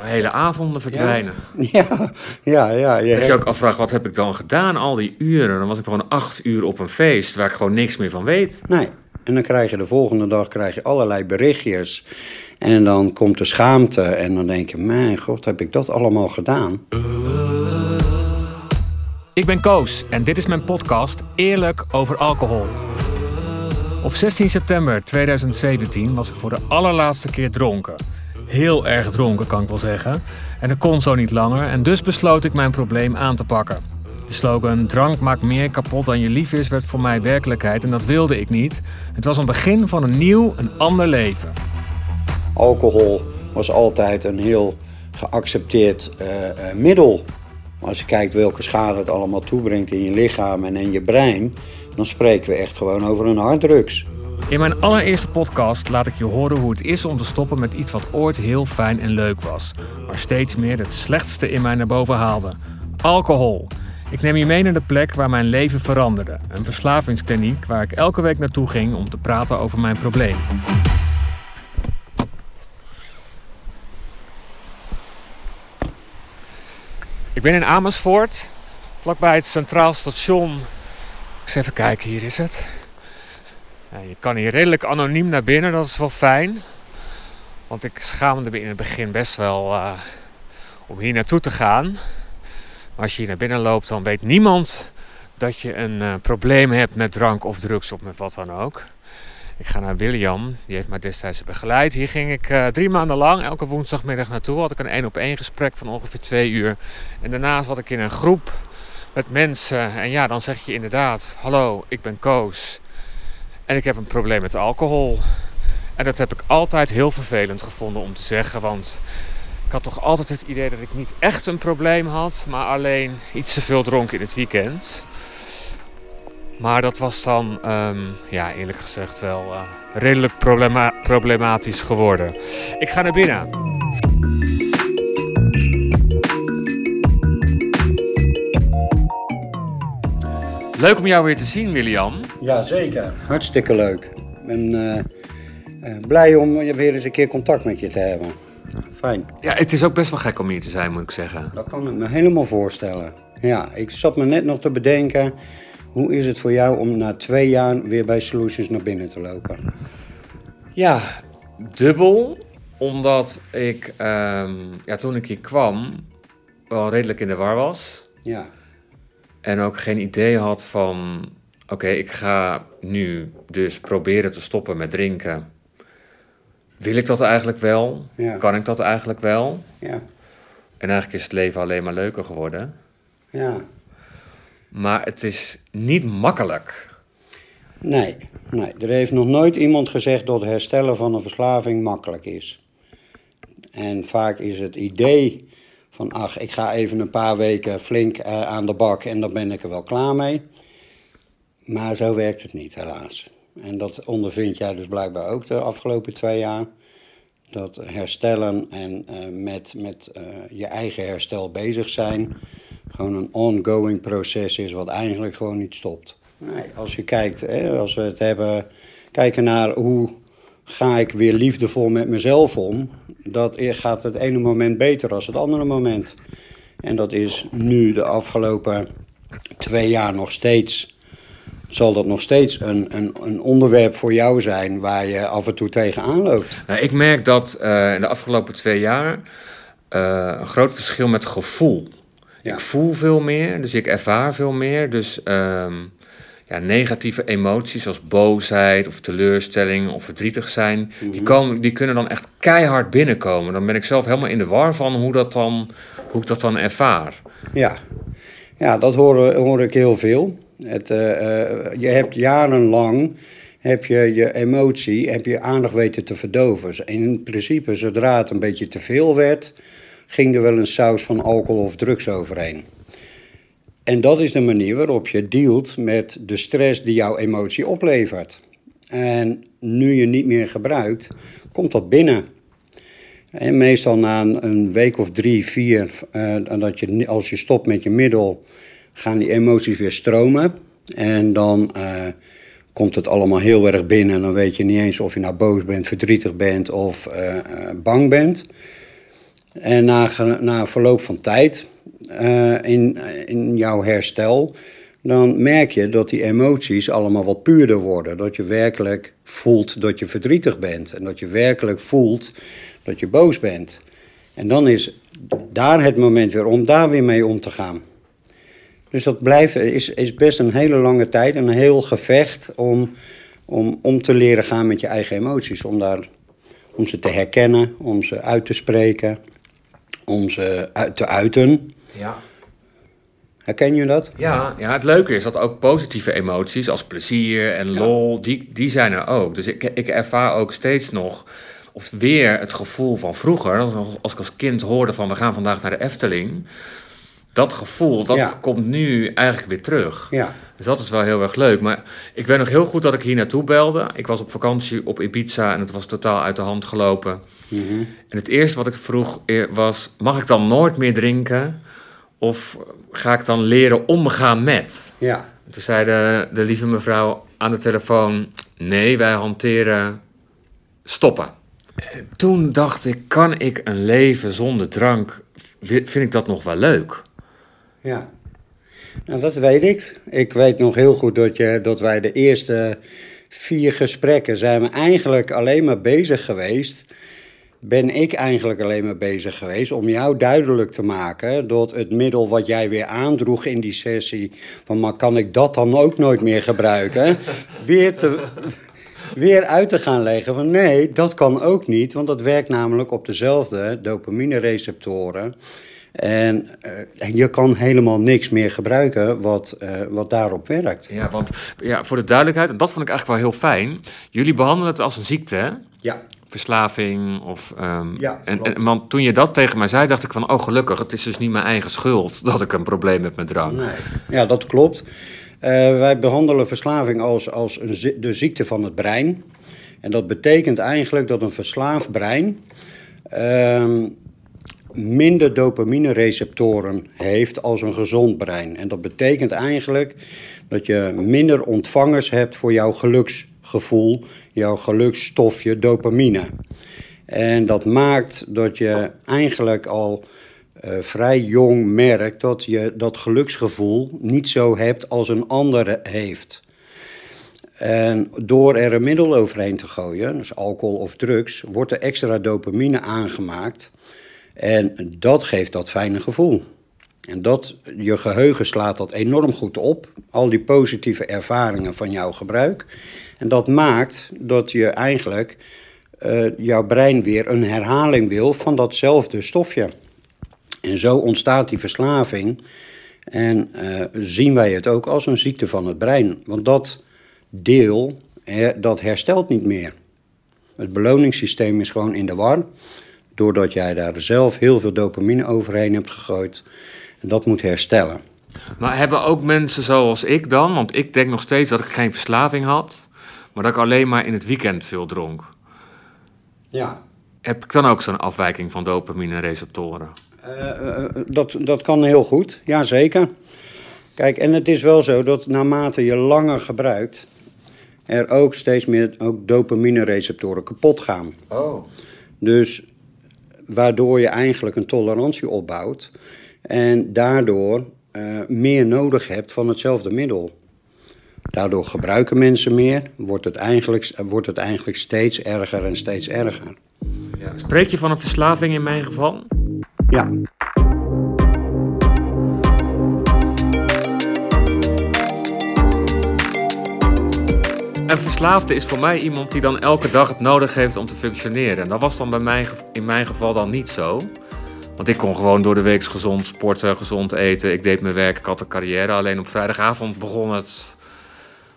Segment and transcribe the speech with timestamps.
[0.00, 1.34] Hele avonden verdwijnen.
[1.72, 2.12] Ja,
[2.42, 2.96] ja, ja.
[2.96, 5.58] Je Dat je ook afvraagt, wat heb ik dan gedaan al die uren?
[5.58, 8.24] Dan was ik gewoon acht uur op een feest waar ik gewoon niks meer van
[8.24, 8.62] weet.
[8.66, 8.88] Nee.
[9.24, 12.04] En dan krijg je de volgende dag krijg je allerlei berichtjes.
[12.58, 14.02] En dan komt de schaamte.
[14.02, 16.80] En dan denk je, mijn god, heb ik dat allemaal gedaan?
[19.32, 22.64] Ik ben Koos en dit is mijn podcast Eerlijk over alcohol.
[24.04, 27.94] Op 16 september 2017 was ik voor de allerlaatste keer dronken.
[28.46, 30.22] Heel erg dronken kan ik wel zeggen.
[30.60, 33.78] En dat kon zo niet langer en dus besloot ik mijn probleem aan te pakken.
[34.26, 37.90] De slogan drank maakt meer kapot dan je lief is werd voor mij werkelijkheid en
[37.90, 38.82] dat wilde ik niet.
[39.12, 41.52] Het was een begin van een nieuw, een ander leven.
[42.54, 44.76] Alcohol was altijd een heel
[45.10, 47.24] geaccepteerd eh, eh, middel.
[47.80, 51.00] Maar als je kijkt welke schade het allemaal toebrengt in je lichaam en in je
[51.00, 51.54] brein,
[51.96, 54.06] dan spreken we echt gewoon over een harddrugs.
[54.48, 57.72] In mijn allereerste podcast laat ik je horen hoe het is om te stoppen met
[57.72, 59.72] iets wat ooit heel fijn en leuk was,
[60.06, 62.52] maar steeds meer het slechtste in mij naar boven haalde:
[63.02, 63.66] alcohol.
[64.10, 67.92] Ik neem je mee naar de plek waar mijn leven veranderde, een verslavingskliniek waar ik
[67.92, 70.36] elke week naartoe ging om te praten over mijn probleem.
[77.32, 78.48] Ik ben in Amersfoort,
[79.00, 80.60] vlakbij het Centraal Station.
[81.44, 82.75] Eens even kijken, hier is het.
[84.00, 86.62] Je kan hier redelijk anoniem naar binnen, dat is wel fijn.
[87.66, 89.92] Want ik schaamde me in het begin best wel eh,
[90.86, 91.92] om hier naartoe te gaan.
[92.94, 94.92] Maar als je hier naar binnen loopt, dan weet niemand
[95.34, 98.82] dat je een eh, probleem hebt met drank of drugs of met wat dan ook.
[99.56, 101.94] Ik ga naar William, die heeft mij destijds begeleid.
[101.94, 104.60] Hier ging ik eh, drie maanden lang, elke woensdagmiddag naartoe.
[104.60, 106.76] Had ik een één op één gesprek van ongeveer twee uur.
[107.20, 108.52] En daarna zat ik in een groep
[109.12, 109.92] met mensen.
[109.94, 112.80] En ja, dan zeg je inderdaad: Hallo, ik ben Koos.
[113.66, 115.18] En ik heb een probleem met alcohol.
[115.94, 118.60] En dat heb ik altijd heel vervelend gevonden om te zeggen.
[118.60, 119.00] Want
[119.66, 123.18] ik had toch altijd het idee dat ik niet echt een probleem had, maar alleen
[123.32, 125.04] iets te veel dronken in het weekend.
[126.58, 129.60] Maar dat was dan, ehm, ja, eerlijk gezegd, wel eh,
[129.94, 132.34] redelijk problema- problematisch geworden.
[132.78, 133.75] Ik ga naar binnen.
[140.78, 142.20] Leuk om jou weer te zien, William.
[142.40, 143.12] Ja, zeker.
[143.26, 144.04] Hartstikke leuk.
[144.04, 144.98] Ik ben eh,
[145.90, 148.28] eh, blij om weer eens een keer contact met je te hebben.
[148.94, 149.26] Fijn.
[149.40, 151.50] Ja, het is ook best wel gek om hier te zijn, moet ik zeggen.
[151.54, 153.12] Dat kan ik me helemaal voorstellen.
[153.40, 155.32] Ja, ik zat me net nog te bedenken.
[155.92, 159.20] Hoe is het voor jou om na twee jaar weer bij Solutions naar binnen te
[159.20, 159.74] lopen?
[160.72, 161.00] Ja,
[161.74, 162.38] dubbel.
[162.78, 164.54] Omdat ik, ehm,
[164.84, 165.94] ja, toen ik hier kwam,
[166.68, 168.08] wel redelijk in de war was.
[168.22, 168.46] Ja,
[169.46, 171.28] En ook geen idee had van,
[171.68, 175.52] oké, ik ga nu dus proberen te stoppen met drinken.
[176.76, 178.06] Wil ik dat eigenlijk wel?
[178.14, 178.36] Ja.
[178.36, 179.64] Kan ik dat eigenlijk wel?
[179.78, 180.00] ja,
[180.78, 182.74] En eigenlijk is het leven alleen maar leuker geworden.
[183.30, 183.64] ja.
[184.68, 186.88] Maar het is niet makkelijk.
[187.78, 188.16] Nee,
[188.50, 192.62] nee, er heeft nog nooit iemand gezegd dat herstellen van een verslaving makkelijk is.
[193.70, 195.45] En vaak is het idee
[195.96, 199.32] van, ach, ik ga even een paar weken flink eh, aan de bak en dan
[199.32, 200.42] ben ik er wel klaar mee.
[201.64, 203.30] Maar zo werkt het niet, helaas.
[203.62, 206.66] En dat ondervind jij dus blijkbaar ook de afgelopen twee jaar.
[207.50, 212.36] Dat herstellen en eh, met, met eh, je eigen herstel bezig zijn
[212.90, 216.16] gewoon een ongoing proces is wat eigenlijk gewoon niet stopt.
[216.38, 218.66] Nee, als je kijkt, hè, als we het hebben,
[219.10, 220.08] kijken naar hoe
[220.64, 222.90] ga ik weer liefdevol met mezelf om,
[223.28, 226.14] dat gaat het ene moment beter dan het andere moment.
[226.80, 228.88] En dat is nu de afgelopen
[229.58, 230.96] twee jaar nog steeds,
[231.68, 235.54] zal dat nog steeds een, een, een onderwerp voor jou zijn waar je af en
[235.54, 236.64] toe tegenaan loopt.
[236.66, 239.20] Nou, ik merk dat eh, in de afgelopen twee jaar
[239.88, 241.88] eh, een groot verschil met gevoel.
[242.42, 242.52] Ja.
[242.52, 244.90] Ik voel veel meer, dus ik ervaar veel meer.
[244.90, 245.74] Dus ehm,
[246.48, 252.08] ja, negatieve emoties zoals boosheid of teleurstelling of verdrietig zijn, die, komen, die kunnen dan
[252.08, 253.52] echt keihard binnenkomen.
[253.52, 255.68] Dan ben ik zelf helemaal in de war van hoe, dat dan,
[256.10, 257.20] hoe ik dat dan ervaar.
[257.52, 257.76] Ja,
[258.56, 260.38] ja dat hoor, hoor ik heel veel.
[260.62, 263.16] Het, eh, eh, je hebt jarenlang
[263.58, 266.86] heb je, je emotie, heb je aandacht weten te verdoven.
[266.86, 269.54] En in principe, zodra het een beetje te veel werd,
[270.06, 272.64] ging er wel een saus van alcohol of drugs overheen.
[273.86, 278.40] En dat is de manier waarop je dealt met de stress die jouw emotie oplevert.
[278.88, 281.08] En nu je niet meer gebruikt,
[281.52, 282.24] komt dat binnen.
[283.30, 287.82] En meestal na een, week of drie, vier, eh, dat je, als je stopt met
[287.82, 288.42] je middel,
[288.92, 290.54] gaan die emoties weer stromen.
[290.94, 292.06] En dan eh,
[292.72, 294.14] komt het allemaal heel erg binnen.
[294.14, 297.36] En dan weet je niet eens of je nou boos bent, verdrietig bent of eh,
[297.82, 298.46] bang bent.
[299.52, 300.10] En na,
[300.40, 301.66] na verloop van tijd
[302.08, 304.54] eh, in, in jouw herstel,
[305.02, 308.16] dan merk je dat die emoties allemaal wat puurder worden.
[308.16, 310.92] Dat je werkelijk voelt dat je verdrietig bent.
[310.92, 312.32] En dat je werkelijk voelt
[312.82, 313.80] dat je boos bent.
[314.34, 315.00] En dan is
[315.52, 317.82] daar het moment weer om daar weer mee om te gaan.
[318.90, 322.90] Dus dat blijven is, is best een hele lange tijd, een heel gevecht om,
[323.44, 325.64] om, om te leren gaan met je eigen emoties.
[325.64, 326.08] Om, daar,
[326.74, 329.18] om ze te herkennen, om ze uit te spreken,
[330.04, 331.74] om ze uit te uiten.
[331.98, 332.16] Ja.
[333.42, 334.10] Herken je dat?
[334.16, 338.70] Ja, ja, het leuke is dat ook positieve emoties als plezier en lol, die, die
[338.70, 339.34] zijn er ook.
[339.34, 341.24] Dus ik, ik ervaar ook steeds nog,
[341.72, 343.72] of weer het gevoel van vroeger, als,
[344.02, 346.46] als ik als kind hoorde van we gaan vandaag naar de Efteling.
[347.32, 348.32] Dat gevoel, dat Ja.
[348.40, 350.08] komt nu eigenlijk weer terug.
[350.10, 350.34] Ja.
[350.56, 351.60] Dus dat is wel heel erg leuk.
[351.60, 351.82] Maar
[352.14, 353.86] ik weet nog heel goed dat ik hier naartoe belde.
[353.94, 357.20] Ik was op vakantie op Ibiza en het was totaal uit de hand gelopen.
[358.08, 361.60] En het eerste wat ik vroeg eh, was: mag ik dan nooit meer drinken?
[362.18, 362.58] Of
[362.90, 364.94] ga ik dan leren omgaan met?
[364.98, 365.16] Ja.
[365.46, 370.00] En Toen zei de, de lieve mevrouw aan de telefoon: nee, wij hanteren
[370.84, 371.28] stoppen.
[371.74, 375.22] En toen dacht ik: kan ik een leven zonder drank?
[375.62, 377.02] Vind ik dat nog wel leuk?
[377.80, 378.10] Ja.
[379.04, 380.00] Nou, dat weet ik.
[380.10, 382.78] Ik weet nog heel goed dat, je, dat wij de eerste
[383.28, 386.84] vier gesprekken zijn we eigenlijk alleen maar bezig geweest.
[387.60, 392.28] Ben ik eigenlijk alleen maar bezig geweest om jou duidelijk te maken dat het middel
[392.28, 394.32] wat jij weer aandroeg in die sessie,
[394.64, 397.16] van maar kan ik dat dan ook nooit meer gebruiken,
[397.64, 398.26] weer, te,
[399.14, 402.90] weer uit te gaan leggen van nee, dat kan ook niet, want dat werkt namelijk
[402.90, 405.34] op dezelfde dopamine-receptoren.
[405.96, 410.88] En eh, je kan helemaal niks meer gebruiken wat, eh, wat daarop werkt.
[410.90, 413.80] Ja, want ja, voor de duidelijkheid, en dat vond ik eigenlijk wel heel fijn.
[414.10, 415.50] Jullie behandelen het als een ziekte, hè?
[415.80, 417.22] Ja, verslaving.
[417.22, 420.30] Of, ehm, Ja, en, en, want toen je dat tegen mij zei, dacht ik van,
[420.30, 423.28] oh gelukkig, het is dus niet mijn eigen schuld dat ik een probleem heb met
[423.28, 423.52] drank.
[423.52, 423.68] nee.
[424.08, 424.84] ja dat klopt.
[425.38, 429.22] Eh, wij behandelen verslaving als, als een, de ziekte van het brein.
[429.80, 432.40] En dat betekent eigenlijk dat een verslaafd brein
[433.08, 433.88] ehm,
[434.76, 438.56] minder dopamine-receptoren heeft als een gezond brein.
[438.56, 439.94] En dat betekent eigenlijk
[440.48, 446.22] dat je minder ontvangers hebt voor jouw geluksgevoel, jouw geluksstofje dopamine.
[447.04, 450.04] En dat maakt dat je eigenlijk al
[450.52, 456.44] eh, vrij jong merkt dat je dat geluksgevoel niet zo hebt als een ander heeft.
[457.56, 462.18] En door er een middel overheen te gooien, dus alcohol of drugs, wordt er extra
[462.18, 463.70] dopamine aangemaakt.
[464.36, 466.42] En dat geeft dat fijne gevoel.
[467.08, 472.12] En dat, je geheugen slaat dat enorm goed op, al die positieve ervaringen van jouw
[472.12, 472.66] gebruik.
[473.18, 475.36] En dat maakt dat je eigenlijk
[475.98, 479.68] eh, jouw brein weer een herhaling wil van datzelfde stofje.
[480.60, 482.42] En zo ontstaat die verslaving.
[483.04, 486.22] En eh, zien wij het ook als een ziekte van het brein.
[486.24, 486.82] Want dat
[487.30, 487.98] deel,
[488.56, 489.74] dat herstelt niet meer.
[490.56, 492.44] Het beloningssysteem is gewoon in de war.
[493.16, 496.42] Doordat jij daar zelf heel veel dopamine overheen hebt gegooid.
[497.00, 498.00] En dat moet herstellen.
[498.58, 501.90] Maar hebben ook mensen zoals ik dan, want ik denk nog steeds dat ik geen
[501.90, 502.88] verslaving had,
[503.32, 505.22] maar dat ik alleen maar in het weekend veel dronk.
[506.48, 506.82] Ja.
[507.20, 509.88] Heb ik dan ook zo'n afwijking van dopamine-receptoren?
[510.20, 513.08] Eh, eh, dat, dat kan heel goed, ja zeker.
[513.94, 517.06] Kijk, en het is wel zo dat naarmate je langer gebruikt,
[517.84, 521.14] er ook steeds meer ook dopamine-receptoren kapot gaan.
[521.28, 521.66] Oh.
[522.18, 522.62] Dus
[523.46, 525.90] waardoor je eigenlijk een tolerantie opbouwt
[526.42, 530.38] en daardoor eh, meer nodig hebt van hetzelfde middel.
[531.30, 536.56] Daardoor gebruiken mensen meer, wordt het eigenlijk, wordt het eigenlijk steeds erger en steeds erger.
[537.18, 537.32] Ja.
[537.36, 539.22] Spreek je van een verslaving in mijn geval?
[539.88, 540.10] Ja,
[547.86, 550.94] Een verslaafde is voor mij iemand die dan elke dag het nodig heeft om te
[550.94, 551.62] functioneren.
[551.62, 554.00] En dat was dan bij mij, in mijn geval dan niet zo.
[554.76, 557.52] Want ik kon gewoon door de week gezond sporten, gezond eten.
[557.52, 558.92] Ik deed mijn werk, ik had een carrière.
[558.92, 560.76] Alleen op vrijdagavond begon het.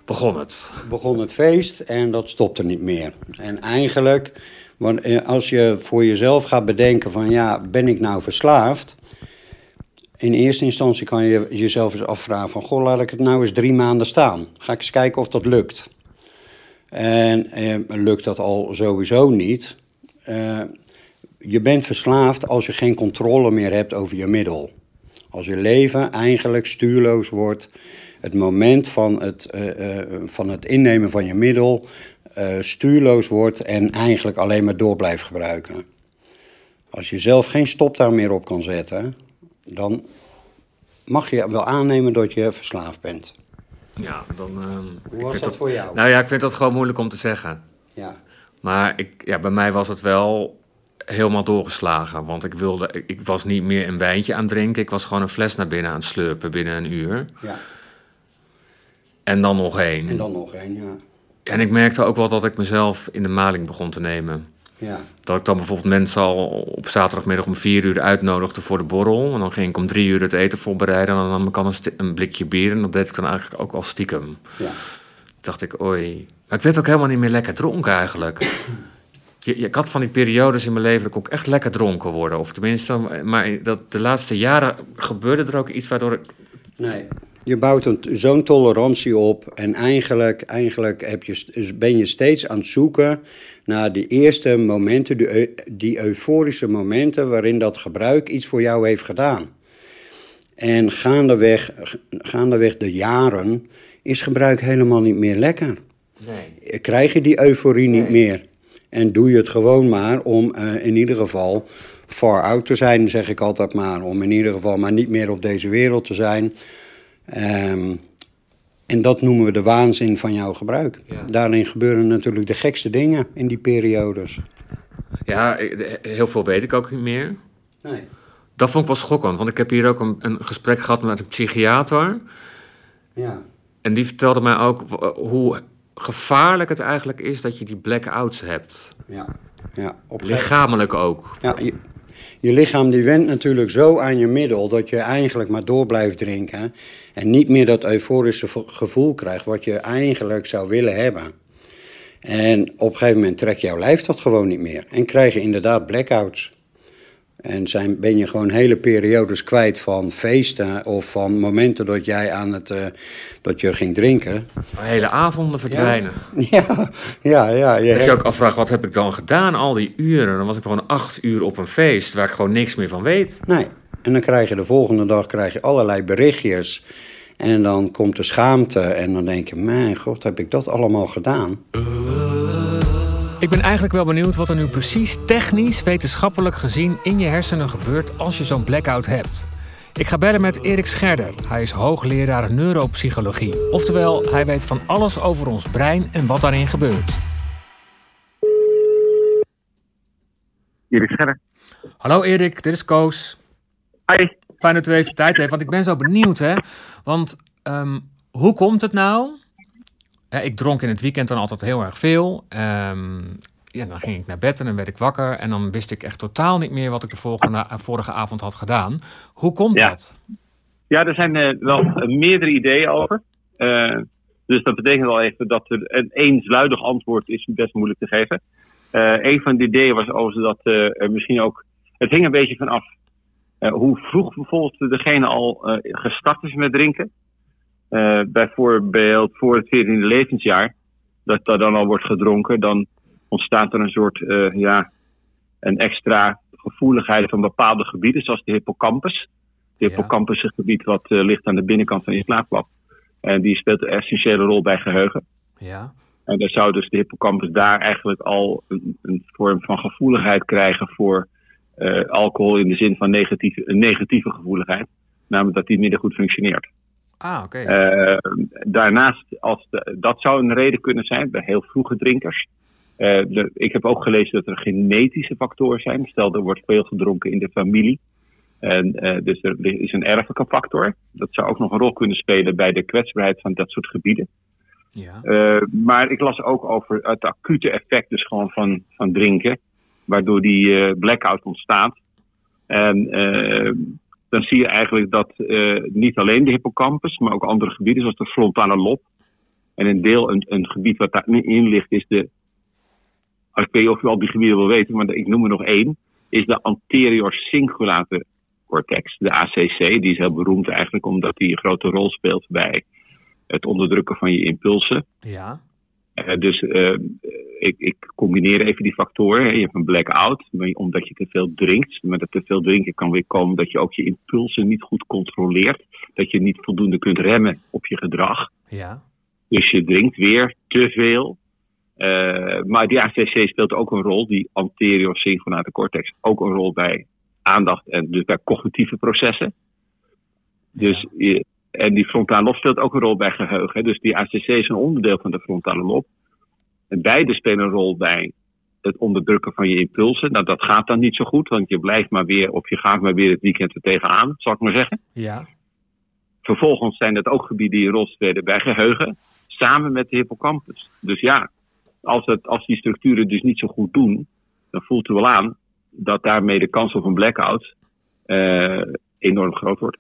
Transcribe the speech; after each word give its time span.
Begon 0.06 0.40
het. 0.40 0.72
begon 0.90 1.20
het 1.20 1.34
feest 1.34 1.80
en 1.80 2.12
dat 2.12 2.30
stopte 2.30 2.64
niet 2.64 2.82
meer. 2.82 3.14
En 3.38 3.62
eigenlijk, 3.62 4.32
eh, 4.80 5.26
als 5.26 5.50
je 5.50 5.76
voor 5.80 6.06
jezelf 6.06 6.44
gaat 6.44 6.66
bedenken 6.66 7.12
van 7.12 7.30
ja, 7.30 7.60
ben 7.60 7.88
ik 7.88 8.00
nou 8.00 8.22
verslaafd? 8.22 8.96
In 10.18 10.34
eerste 10.34 10.66
instantie 10.66 11.06
kan 11.06 11.24
je 11.24 11.48
jezelf 11.50 11.94
eens 11.94 12.06
afvragen 12.06 12.50
van 12.50 12.62
goh, 12.62 12.84
laat 12.84 13.02
ik 13.02 13.10
het 13.10 13.20
nou 13.20 13.42
eens 13.42 13.52
drie 13.52 13.74
maanden 13.74 14.08
staan. 14.08 14.48
Ga 14.58 14.74
ik 14.74 14.80
eens 14.80 14.90
kijken 14.90 15.22
of 15.22 15.28
dat 15.28 15.46
lukt. 15.46 15.90
En 16.90 17.52
eh, 17.52 17.76
lukt 17.88 18.24
dat 18.24 18.40
al 18.40 18.70
sowieso 18.74 19.30
niet. 19.30 19.76
Eh, 20.24 20.62
je 21.40 21.62
bent 21.62 21.86
verslaafd 21.86 22.48
als 22.48 22.66
je 22.66 22.72
geen 22.72 22.96
controle 22.96 23.52
meer 23.52 23.72
hebt 23.72 23.94
over 23.94 24.18
je 24.18 24.28
middel. 24.28 24.72
Als 25.30 25.46
je 25.46 25.58
leven 25.58 26.12
eigenlijk 26.12 26.66
stuurloos 26.66 27.30
wordt, 27.30 27.70
het 28.20 28.34
moment 28.34 28.88
van 28.88 29.22
het, 29.22 29.46
eh, 29.46 29.98
van 30.26 30.50
het 30.50 30.66
innemen 30.66 31.10
van 31.10 31.26
je 31.26 31.34
middel 31.34 31.88
stuurloos 32.60 33.28
wordt 33.28 33.62
en 33.62 33.92
eigenlijk 33.92 34.38
alleen 34.38 34.64
maar 34.64 34.78
door 34.78 34.96
blijft 34.96 35.24
gebruiken. 35.24 35.84
Als 36.90 37.10
je 37.10 37.20
zelf 37.20 37.46
geen 37.46 37.68
stop 37.68 37.98
daar 37.98 38.14
meer 38.14 38.32
op 38.32 38.46
kan 38.46 38.62
zetten, 38.62 39.16
dan 39.64 40.04
mag 41.06 41.30
je 41.30 41.50
wel 41.50 41.66
aannemen 41.66 42.14
dat 42.14 42.34
je 42.34 42.52
verslaafd 42.52 43.02
bent. 43.02 43.34
Ja, 44.02 44.24
dan... 44.36 44.62
ehm, 44.62 45.16
Hoe 45.16 45.24
was 45.24 45.40
dat 45.40 45.56
voor 45.56 45.72
jou? 45.72 45.96
Nou 45.96 46.10
ja, 46.10 46.20
ik 46.20 46.28
vind 46.28 46.42
dat 46.42 46.54
gewoon 46.54 46.74
moeilijk 46.74 46.98
om 46.98 47.10
te 47.10 47.16
zeggen. 47.18 47.64
Ja, 47.94 48.16
Maar 48.62 48.94
ik, 48.96 49.22
ja, 49.26 49.40
bij 49.40 49.52
mij 49.52 49.72
was 49.72 49.88
het 49.88 50.02
wel 50.02 50.60
helemaal 51.06 51.44
doorgeslagen. 51.44 52.26
Want 52.26 52.44
ik, 52.44 52.54
wilde, 52.54 52.90
ik, 52.92 53.04
ik 53.08 53.22
was 53.26 53.44
niet 53.44 53.64
meer 53.64 53.88
een 53.88 53.98
wijntje 53.98 54.34
aan 54.34 54.40
het 54.40 54.50
drinken. 54.50 54.82
Ik 54.82 54.90
was 54.90 55.06
gewoon 55.06 55.22
een 55.24 55.30
fles 55.30 55.56
naar 55.56 55.68
binnen 55.68 55.92
aan 55.92 55.98
het 55.98 56.06
slurpen 56.06 56.52
binnen 56.52 56.76
een 56.78 56.92
uur. 56.92 57.26
ja. 57.42 57.56
En 59.24 59.42
dan 59.42 59.56
nog 59.56 59.80
één. 59.80 60.08
En 60.08 60.18
dan 60.18 60.32
nog 60.32 60.54
één, 60.54 60.74
ja. 60.76 60.96
En 61.44 61.60
ik 61.60 61.70
merkte 61.70 62.04
ook 62.04 62.16
wel 62.16 62.30
dat 62.30 62.44
ik 62.46 62.58
mezelf 62.58 63.10
in 63.12 63.24
de 63.24 63.30
maling 63.30 63.68
begon 63.68 63.90
te 63.90 64.00
nemen. 64.00 64.48
Ja, 64.80 65.02
Dat 65.22 65.40
ik 65.40 65.46
dan 65.46 65.58
bijvoorbeeld 65.58 65.88
mensen 65.88 66.22
al 66.22 66.48
op 66.48 66.88
zaterdagmiddag 66.88 67.46
om 67.46 67.56
vier 67.56 67.86
uur 67.86 68.02
uitnodigde 68.02 68.62
voor 68.62 68.78
de 68.78 68.84
borrel. 68.84 69.34
En 69.34 69.40
dan 69.40 69.54
ging 69.54 69.68
ik 69.70 69.78
om 69.78 69.88
drie 69.88 70.08
uur 70.08 70.22
het 70.22 70.34
eten 70.34 70.58
voorbereiden. 70.58 71.16
En 71.16 71.22
dan 71.22 71.30
nam 71.30 71.48
ik 71.48 71.58
al 71.58 71.74
een, 71.98 72.14
blikje 72.14 72.46
bier. 72.46 72.72
En 72.72 72.82
dat 72.82 72.94
deed 72.94 73.10
ik 73.10 73.16
dan 73.16 73.26
eigenlijk 73.26 73.62
ook 73.62 73.72
al 73.74 73.84
stiekem. 73.84 74.38
ja. 74.58 74.72
Dacht 75.42 75.62
ik, 75.62 75.82
oei. 75.82 76.28
Maar 76.48 76.58
ik 76.58 76.64
werd 76.64 76.78
ook 76.80 76.86
helemaal 76.86 77.08
niet 77.08 77.18
meer 77.18 77.30
lekker 77.30 77.54
dronken 77.54 77.92
eigenlijk. 77.92 78.40
Je, 79.42 79.60
je, 79.60 79.66
ik 79.66 79.76
had 79.76 79.90
van 79.90 80.02
die 80.02 80.10
periodes 80.10 80.66
in 80.66 80.74
mijn 80.74 80.86
leven 80.86 81.04
dat 81.04 81.12
ik 81.12 81.18
ook 81.18 81.28
echt 81.28 81.48
lekker 81.48 81.72
dronken 81.72 82.10
worden. 82.10 82.40
Of 82.40 82.52
tenminste, 82.52 82.98
maar 83.24 83.64
dat 83.64 83.92
de 83.92 84.00
laatste 84.00 84.38
jaren 84.38 84.76
gebeurde 84.96 85.44
er 85.52 85.58
ook 85.58 85.70
iets 85.70 85.88
waardoor 85.88 86.14
ik... 86.14 86.20
Nee. 86.78 87.08
Je 87.44 87.58
bouwt 87.58 87.98
zo'n 88.12 88.44
tolerantie 88.44 89.18
op 89.18 89.52
en 89.56 89.74
eigenlijk, 89.74 90.42
eigenlijk 90.42 91.06
heb 91.06 91.24
je, 91.24 91.74
ben 91.76 91.98
je 91.98 92.06
steeds 92.06 92.48
aan 92.48 92.58
het 92.58 92.68
zoeken 92.68 93.20
naar 93.70 93.92
die 93.92 94.08
eerste 94.08 94.58
momenten, 94.58 95.18
die, 95.18 95.54
die 95.72 96.00
euforische 96.00 96.68
momenten 96.68 97.30
waarin 97.30 97.60
dat 97.60 97.78
gebruik 97.78 98.30
iets 98.30 98.46
voor 98.46 98.62
jou 98.62 98.88
heeft 98.88 99.04
gedaan. 99.04 99.50
En 100.56 100.92
gaandeweg, 100.92 101.72
gaandeweg 102.10 102.78
de 102.78 102.92
jaren 102.92 103.68
is 104.02 104.22
gebruik 104.22 104.62
helemaal 104.62 105.02
niet 105.02 105.16
meer 105.16 105.36
lekker. 105.36 105.78
Nee. 106.26 106.80
Krijg 106.80 107.14
je 107.14 107.22
die 107.22 107.42
euforie 107.42 107.88
niet 107.88 108.10
meer. 108.10 108.46
En 108.90 109.12
doe 109.12 109.30
je 109.30 109.38
het 109.38 109.50
gewoon 109.50 109.90
maar 109.90 110.22
om 110.22 110.54
eh, 110.54 110.86
in 110.86 110.96
ieder 110.96 111.16
geval 111.16 111.68
far 112.08 112.44
out 112.44 112.66
te 112.66 112.76
zijn, 112.76 113.10
zeg 113.10 113.30
ik 113.30 113.40
altijd 113.40 113.74
maar. 113.74 114.02
Om 114.02 114.22
in 114.22 114.32
ieder 114.32 114.54
geval 114.54 114.78
maar 114.78 114.92
niet 114.92 115.10
meer 115.10 115.30
op 115.30 115.42
deze 115.42 115.70
wereld 115.70 116.06
te 116.06 116.14
zijn. 116.14 116.54
Ehm, 117.26 117.96
en 118.90 119.02
dat 119.02 119.22
noemen 119.22 119.46
we 119.46 119.52
de 119.52 119.62
waanzin 119.62 120.18
van 120.18 120.34
jouw 120.34 120.54
gebruik. 120.54 121.00
Ja. 121.06 121.24
Daarin 121.28 121.66
gebeuren 121.66 122.08
natuurlijk 122.08 122.48
de 122.48 122.54
gekste 122.54 122.90
dingen 122.90 123.28
in 123.34 123.48
die 123.48 123.58
periodes. 123.58 124.40
Ja, 125.26 125.58
heel 126.02 126.28
veel 126.28 126.44
weet 126.44 126.64
ik 126.64 126.74
ook 126.74 126.92
niet 126.92 127.00
meer. 127.00 127.36
Nee. 127.82 128.02
Dat 128.56 128.70
vond 128.70 128.84
ik 128.84 128.92
wel 128.92 129.00
schokkend, 129.00 129.38
want 129.38 129.50
ik 129.50 129.58
heb 129.58 129.70
hier 129.70 129.88
ook 129.88 130.00
een, 130.00 130.16
een 130.20 130.38
gesprek 130.46 130.80
gehad 130.80 131.02
met 131.02 131.20
een 131.20 131.28
psychiater. 131.28 132.20
Ja. 133.14 133.42
En 133.82 133.94
die 133.94 134.06
vertelde 134.06 134.42
mij 134.42 134.58
ook 134.58 134.84
hoe 135.16 135.62
gevaarlijk 135.96 136.70
het 136.70 136.80
eigenlijk 136.80 137.22
is 137.22 137.42
dat 137.42 137.60
je 137.60 137.66
die 137.66 137.78
blackouts 137.78 138.42
hebt. 138.42 138.96
Ja. 139.06 139.28
ja. 139.74 139.96
Lichamelijk 140.18 140.94
ook. 140.94 141.36
Ja, 141.42 141.56
je, 141.62 141.74
je 142.40 142.54
lichaam 142.54 142.90
die 142.90 143.04
went 143.04 143.26
natuurlijk 143.28 143.70
zo 143.70 144.00
aan 144.00 144.18
je 144.18 144.28
middel 144.28 144.68
dat 144.68 144.90
je 144.90 144.98
eigenlijk 144.98 145.50
maar 145.50 145.66
door 145.66 145.86
blijft 145.86 146.18
drinken 146.18 146.74
en 147.14 147.30
niet 147.30 147.50
meer 147.50 147.66
dat 147.66 147.84
euforische 147.84 148.48
vo- 148.48 148.64
gevoel 148.68 149.14
krijgt 149.14 149.46
wat 149.46 149.64
je 149.64 149.74
eigenlijk 149.74 150.46
zou 150.46 150.68
willen 150.68 150.96
hebben. 150.96 151.24
En 152.20 152.72
op 152.78 152.92
een 152.92 152.98
gegeven 152.98 153.20
moment 153.20 153.38
trekt 153.38 153.62
jouw 153.62 153.78
lijf 153.80 154.02
dat 154.06 154.20
gewoon 154.20 154.48
niet 154.48 154.60
meer 154.60 154.86
en 154.92 155.06
krijg 155.06 155.34
je 155.34 155.42
inderdaad 155.42 155.86
blackouts. 155.86 156.52
En 157.42 157.68
zijn, 157.68 158.00
ben 158.00 158.18
je 158.18 158.28
gewoon 158.28 158.50
hele 158.50 158.76
periodes 158.76 159.44
kwijt 159.44 159.80
van 159.80 160.12
feesten 160.12 160.86
of 160.86 161.12
van 161.12 161.40
momenten 161.40 161.86
dat 161.86 162.06
jij 162.06 162.32
aan 162.32 162.54
het, 162.54 162.70
eh, 162.70 162.86
dat 163.42 163.62
je 163.62 163.74
ging 163.74 163.96
drinken. 163.96 164.48
Hele 164.78 165.10
avonden 165.10 165.60
verdwijnen. 165.60 166.12
Ja, 166.36 166.90
ja, 167.22 167.50
ja. 167.50 167.76
Je 167.76 167.94
Dat 167.94 168.04
je 168.04 168.12
ook 168.12 168.22
afvraagt, 168.22 168.56
wat 168.56 168.70
heb 168.70 168.86
ik 168.86 168.94
dan 168.94 169.14
gedaan 169.14 169.56
al 169.56 169.74
die 169.74 169.94
uren? 169.98 170.38
Dan 170.38 170.46
was 170.46 170.58
ik 170.58 170.64
gewoon 170.64 170.88
acht 170.88 171.24
uur 171.24 171.44
op 171.44 171.58
een 171.58 171.68
feest 171.68 172.14
waar 172.14 172.26
ik 172.26 172.32
gewoon 172.32 172.52
niks 172.52 172.76
meer 172.76 172.90
van 172.90 173.04
weet. 173.04 173.40
Nee. 173.46 173.68
En 174.02 174.12
dan 174.12 174.22
krijg 174.22 174.50
je 174.50 174.56
de 174.56 174.66
volgende 174.66 175.06
dag 175.06 175.26
krijg 175.26 175.54
je 175.54 175.62
allerlei 175.62 176.04
berichtjes. 176.04 176.84
En 177.38 177.64
dan 177.64 177.92
komt 177.92 178.16
de 178.16 178.24
schaamte 178.24 178.80
en 178.80 179.14
dan 179.14 179.26
denk 179.26 179.50
je, 179.50 179.56
mijn 179.56 179.96
god, 179.96 180.24
heb 180.24 180.40
ik 180.40 180.52
dat 180.52 180.68
allemaal 180.68 181.08
gedaan? 181.08 181.60
Ik 183.40 183.50
ben 183.50 183.62
eigenlijk 183.62 183.94
wel 183.94 184.06
benieuwd 184.06 184.36
wat 184.36 184.50
er 184.50 184.56
nu 184.56 184.68
precies 184.68 185.18
technisch, 185.26 185.84
wetenschappelijk 185.84 186.56
gezien 186.56 186.98
in 187.04 187.20
je 187.20 187.28
hersenen 187.28 187.70
gebeurt 187.70 188.18
als 188.18 188.38
je 188.38 188.46
zo'n 188.46 188.64
blackout 188.64 189.06
hebt. 189.06 189.46
Ik 189.94 190.08
ga 190.08 190.18
bellen 190.18 190.42
met 190.42 190.64
Erik 190.64 190.86
Scherder. 190.86 191.34
Hij 191.48 191.62
is 191.62 191.72
hoogleraar 191.72 192.54
neuropsychologie. 192.54 193.72
Oftewel, 193.72 194.24
hij 194.32 194.46
weet 194.46 194.64
van 194.64 194.82
alles 194.86 195.20
over 195.20 195.48
ons 195.48 195.68
brein 195.68 196.10
en 196.12 196.28
wat 196.28 196.42
daarin 196.42 196.68
gebeurt. 196.68 197.20
Erik 200.90 201.10
Scherder. 201.10 201.40
Hallo 201.98 202.24
Erik, 202.24 202.64
dit 202.64 202.74
is 202.74 202.86
Koos. 202.86 203.40
Hi. 204.06 204.28
Fijn 204.58 204.74
dat 204.74 204.88
u 204.88 204.94
even 204.94 205.16
tijd 205.16 205.38
heeft, 205.38 205.50
want 205.50 205.62
ik 205.62 205.70
ben 205.70 205.84
zo 205.84 205.96
benieuwd, 205.96 206.38
hè. 206.38 206.56
Want 207.04 207.36
ehm, 207.64 208.00
hoe 208.32 208.54
komt 208.54 208.82
het 208.82 208.94
nou? 208.94 209.39
Ja, 210.30 210.40
ik 210.40 210.56
dronk 210.56 210.82
in 210.82 210.90
het 210.90 211.02
weekend 211.02 211.28
dan 211.28 211.38
altijd 211.38 211.62
heel 211.62 211.82
erg 211.82 211.98
veel. 211.98 212.44
Ehm, 212.50 213.18
ja, 213.66 213.86
dan 213.86 214.00
ging 214.00 214.16
ik 214.16 214.28
naar 214.28 214.38
bed 214.38 214.60
en 214.60 214.66
dan 214.66 214.76
werd 214.76 214.88
ik 214.88 214.98
wakker. 214.98 215.32
En 215.38 215.50
dan 215.50 215.72
wist 215.72 215.92
ik 215.92 216.04
echt 216.04 216.20
totaal 216.20 216.58
niet 216.58 216.72
meer 216.72 216.90
wat 216.90 217.04
ik 217.04 217.10
de 217.10 217.16
volgende, 217.18 217.58
eh, 217.58 217.78
vorige 217.78 218.12
avond 218.12 218.42
had 218.42 218.56
gedaan. 218.56 219.00
Hoe 219.34 219.54
komt 219.54 219.78
Ja. 219.78 219.90
dat? 219.90 220.20
Ja, 220.88 221.06
er 221.06 221.14
zijn 221.16 221.36
eh, 221.36 221.56
wel 221.60 221.80
eh, 221.80 222.08
meerdere 222.18 222.52
ideeën 222.52 222.90
over. 222.90 223.22
Eh, 223.58 223.98
dus 224.46 224.64
dat 224.64 224.76
betekent 224.76 225.08
al 225.08 225.22
even 225.22 225.48
dat 225.48 225.70
er 225.72 225.80
een 225.84 226.10
eensluidig 226.14 226.82
antwoord 226.82 227.28
is 227.28 227.48
best 227.52 227.74
moeilijk 227.74 228.00
te 228.00 228.08
geven. 228.08 228.42
Eh 228.92 229.16
een 229.20 229.42
van 229.42 229.58
de 229.58 229.64
ideeën 229.64 229.96
was 229.96 230.10
overigens 230.10 230.46
dat 230.64 230.74
eh, 230.74 231.10
misschien 231.10 231.42
ook... 231.42 231.66
Het 231.98 232.10
hing 232.12 232.26
een 232.26 232.32
beetje 232.32 232.56
vanaf 232.56 232.84
eh 233.60 233.72
hoe 233.72 233.98
vroeg 233.98 234.36
bijvoorbeeld 234.36 234.90
degene 234.92 235.26
al 235.26 235.68
eh, 235.70 235.78
gestart 235.82 236.44
is 236.44 236.54
met 236.54 236.74
drinken. 236.74 237.12
Eh, 237.90 238.22
bijvoorbeeld 238.28 239.38
voor 239.38 239.56
het 239.56 239.66
14e 239.66 240.06
levensjaar, 240.06 240.76
dat 241.24 241.46
daar 241.46 241.58
dan 241.58 241.76
al 241.76 241.86
wordt 241.86 242.06
gedronken, 242.06 242.60
dan 242.60 242.86
ontstaat 243.28 243.74
er 243.74 243.80
een 243.80 243.90
soort, 243.90 244.22
eh, 244.22 244.54
ja, 244.54 244.92
een 245.60 245.78
extra 245.78 246.40
gevoeligheid 246.52 247.30
van 247.30 247.42
bepaalde 247.42 247.84
gebieden, 247.84 248.22
zoals 248.22 248.44
de 248.44 248.52
hippocampus. 248.52 249.30
De 249.78 249.86
hippocampus 249.86 250.38
is 250.38 250.44
een 250.44 250.52
gebied 250.56 250.84
wat 250.84 251.06
eh, 251.08 251.22
ligt 251.22 251.46
aan 251.46 251.56
de 251.56 251.64
binnenkant 251.64 252.04
van 252.04 252.14
je 252.14 252.24
slaapklap. 252.24 252.68
En 253.22 253.42
die 253.42 253.56
speelt 253.56 253.82
een 253.82 253.88
essentiële 253.88 254.44
rol 254.44 254.62
bij 254.62 254.78
geheugen. 254.78 255.26
Ja, 255.58 255.94
En 256.26 256.38
dan 256.38 256.50
zou 256.50 256.72
dus 256.72 256.90
de 256.90 256.98
hippocampus 256.98 257.50
daar 257.52 257.80
eigenlijk 257.80 258.22
al 258.22 258.64
een, 258.68 258.98
een 259.02 259.24
vorm 259.26 259.62
van 259.62 259.78
gevoeligheid 259.78 260.46
krijgen 260.46 260.88
voor 260.88 261.28
alcohol 262.08 262.58
in 262.58 262.68
de 262.68 262.76
zin 262.76 262.96
van 262.96 263.10
negatieve, 263.10 263.62
een 263.66 263.80
negatieve 263.80 264.32
gevoeligheid. 264.32 264.88
Namelijk 265.28 265.56
dat 265.56 265.68
die 265.68 265.80
minder 265.80 266.00
goed 266.00 266.14
functioneert. 266.14 266.68
Ah, 267.20 267.42
oké. 267.46 267.58
Eh, 267.58 268.18
daarnaast, 268.64 269.26
als 269.40 269.68
de- 269.70 269.96
dat 270.00 270.22
zou 270.22 270.44
een 270.44 270.54
reden 270.54 270.82
kunnen 270.82 271.04
zijn 271.04 271.32
bij 271.32 271.42
heel 271.46 271.62
vroege 271.62 271.96
drinkers. 271.98 272.48
Eh, 272.96 273.22
de- 273.28 273.52
ik 273.54 273.74
heb 273.74 273.86
ook 273.86 274.04
gelezen 274.04 274.32
dat 274.44 274.48
er 274.48 274.62
genetische 274.62 275.36
factoren 275.36 275.80
zijn. 275.80 276.06
Stel, 276.06 276.34
er 276.34 276.42
wordt 276.42 276.62
veel 276.66 276.84
gedronken 276.84 277.32
in 277.32 277.40
de 277.40 277.50
familie. 277.54 278.00
En, 278.60 278.94
eh, 278.94 279.18
dus 279.24 279.40
er 279.42 279.56
is 279.60 279.92
een 279.94 280.04
erfelijke 280.04 280.46
factor. 280.48 280.96
Dat 281.12 281.28
zou 281.32 281.48
ook 281.48 281.60
nog 281.60 281.72
een 281.72 281.80
rol 281.80 281.94
kunnen 281.94 282.18
spelen 282.18 282.56
bij 282.56 282.72
de 282.72 282.84
kwetsbaarheid 282.84 283.42
van 283.42 283.54
dat 283.54 283.70
soort 283.70 283.88
gebieden. 283.88 284.28
ja. 284.92 285.22
Maar 285.72 286.12
ik 286.12 286.20
las 286.20 286.42
ook 286.42 286.64
over 286.70 287.00
het 287.02 287.22
acute 287.24 287.70
effect 287.70 288.10
dus 288.10 288.26
gewoon 288.28 288.50
van, 288.50 288.84
van 288.90 289.12
drinken. 289.12 289.60
Waardoor 290.06 290.42
die 290.42 290.80
eh, 290.86 290.92
blackout 291.00 291.44
ontstaat. 291.44 291.98
En 292.66 293.10
dan 294.30 294.42
zie 294.42 294.58
je 294.58 294.68
eigenlijk 294.68 295.12
dat 295.12 295.32
eh, 295.38 295.84
niet 295.84 296.18
alleen 296.18 296.44
de 296.44 296.52
hippocampus, 296.52 297.18
maar 297.18 297.34
ook 297.34 297.44
andere 297.44 297.72
gebieden 297.72 298.02
zoals 298.02 298.18
de 298.18 298.26
frontale 298.26 298.76
lob. 298.76 299.02
En 299.76 299.86
een 299.86 300.02
deel, 300.02 300.32
een, 300.32 300.46
een 300.48 300.70
gebied 300.70 300.98
wat 300.98 301.12
daarin 301.12 301.68
ligt, 301.68 301.92
is 301.92 302.06
de. 302.08 302.30
Ik 303.54 303.68
weet 303.72 303.84
niet 303.84 303.92
of 303.92 304.04
u 304.04 304.08
al 304.08 304.20
die 304.20 304.30
gebieden 304.30 304.58
wil 304.58 304.68
weten, 304.68 304.96
maar 304.96 305.10
ik 305.10 305.28
noem 305.28 305.44
er 305.44 305.50
nog 305.50 305.64
één. 305.64 305.98
Is 306.30 306.46
de 306.46 306.62
anterior 306.62 307.34
cingulate 307.34 308.26
cortex, 308.68 309.18
de 309.18 309.30
ACC. 309.30 309.78
Die 309.78 310.12
is 310.12 310.18
heel 310.18 310.34
beroemd 310.34 310.68
eigenlijk 310.68 311.06
omdat 311.06 311.36
die 311.36 311.52
een 311.52 311.58
grote 311.58 311.88
rol 311.88 312.10
speelt 312.10 312.46
bij 312.50 312.84
het 313.48 313.66
onderdrukken 313.66 314.16
van 314.16 314.32
je 314.32 314.44
impulsen. 314.44 315.06
ja. 315.20 315.60
Eh, 316.26 316.38
dus 316.38 316.60
eh, 316.62 316.98
ik, 317.60 317.76
ik 317.78 317.96
combineer 318.16 318.62
even 318.66 318.84
die 318.84 318.94
factoren. 318.94 319.46
hè. 319.46 319.52
Je 319.52 319.62
hebt 319.62 319.76
een 319.76 319.84
blackout, 319.84 320.44
omdat 320.74 321.08
je 321.08 321.14
te 321.14 321.26
veel 321.30 321.52
drinkt. 321.56 322.04
Maar 322.04 322.18
dat 322.18 322.32
te 322.32 322.42
veel 322.46 322.62
drinken 322.62 322.94
kan 322.94 323.12
weer 323.12 323.26
komen 323.28 323.56
dat 323.56 323.72
je 323.72 323.80
ook 323.80 323.94
je 323.94 324.04
impulsen 324.04 324.68
niet 324.68 324.82
goed 324.82 325.04
controleert. 325.08 325.84
Dat 326.14 326.32
je 326.32 326.42
niet 326.42 326.58
voldoende 326.62 326.98
kunt 326.98 327.18
remmen 327.20 327.62
op 327.70 327.86
je 327.86 327.98
gedrag. 327.98 328.50
Ja. 328.70 329.02
Dus 329.50 329.72
je 329.72 329.84
drinkt 329.84 330.18
weer 330.18 330.54
te 330.68 330.90
veel. 330.90 331.38
Eh, 331.96 332.62
maar 332.64 332.88
die 332.88 333.02
ACC 333.02 333.48
speelt 333.50 333.74
ook 333.74 333.92
een 333.92 334.02
rol, 334.02 334.28
die 334.28 334.50
anterior 334.54 335.16
syngonate 335.18 335.72
cortex, 335.72 336.14
ook 336.22 336.42
een 336.42 336.54
rol 336.54 336.74
bij 336.74 337.06
aandacht 337.42 337.88
en 337.90 338.08
dus 338.12 338.24
bij 338.24 338.38
cognitieve 338.44 338.98
processen. 338.98 339.54
Dus, 340.72 341.06
je- 341.18 341.46
en 341.72 341.94
die 341.94 342.06
frontale 342.06 342.44
lob 342.44 342.56
speelt 342.56 342.78
ook 342.78 342.94
een 342.94 343.00
rol 343.00 343.16
bij 343.16 343.32
geheugen. 343.32 343.84
Dus 343.84 344.00
die 344.00 344.18
ACC 344.18 344.48
is 344.48 344.70
een 344.70 344.76
onderdeel 344.76 345.20
van 345.22 345.32
de 345.32 345.40
frontale 345.40 345.84
lob. 345.84 346.06
En 346.88 347.02
beide 347.02 347.34
spelen 347.34 347.66
een 347.66 347.72
rol 347.72 347.98
bij 347.98 348.32
het 348.82 348.98
onderdrukken 348.98 349.54
van 349.54 349.70
je 349.70 349.80
impulsen. 349.80 350.32
Nou, 350.32 350.46
dat 350.46 350.64
gaat 350.64 350.88
dan 350.88 351.00
niet 351.00 351.16
zo 351.16 351.26
goed, 351.26 351.48
want 351.48 351.70
je 351.70 351.80
blijft 351.80 352.10
maar 352.10 352.26
weer, 352.26 352.50
of 352.50 352.70
je 352.70 352.78
gaat 352.78 353.02
maar 353.02 353.14
weer 353.14 353.32
het 353.32 353.42
weekend 353.42 353.76
er 353.76 353.82
tegenaan, 353.82 354.34
zal 354.38 354.54
ik 354.54 354.60
maar 354.60 354.76
zeggen. 354.76 355.00
Ja. 355.14 355.48
Vervolgens 356.42 356.98
zijn 356.98 357.14
dat 357.14 357.26
ook 357.26 357.46
gebieden 357.46 357.80
die 357.80 357.88
een 357.88 357.94
rol 357.94 358.08
spelen 358.08 358.44
bij 358.44 358.60
geheugen, 358.60 359.18
samen 359.48 359.92
met 359.92 360.10
de 360.10 360.16
hippocampus. 360.16 360.90
Dus 361.02 361.20
ja, 361.20 361.52
als, 362.02 362.26
het, 362.26 362.48
als 362.48 362.66
die 362.66 362.78
structuren 362.78 363.28
dus 363.28 363.42
niet 363.42 363.60
zo 363.60 363.68
goed 363.68 363.94
doen, 363.94 364.28
dan 364.72 364.82
voelt 364.82 365.10
u 365.10 365.14
wel 365.14 365.28
aan 365.28 365.58
dat 365.90 366.24
daarmee 366.24 366.60
de 366.60 366.68
kans 366.68 366.94
op 366.94 367.06
een 367.06 367.14
blackout 367.14 367.76
eh, 368.26 368.82
enorm 369.18 369.56
groot 369.56 369.80
wordt. 369.80 369.98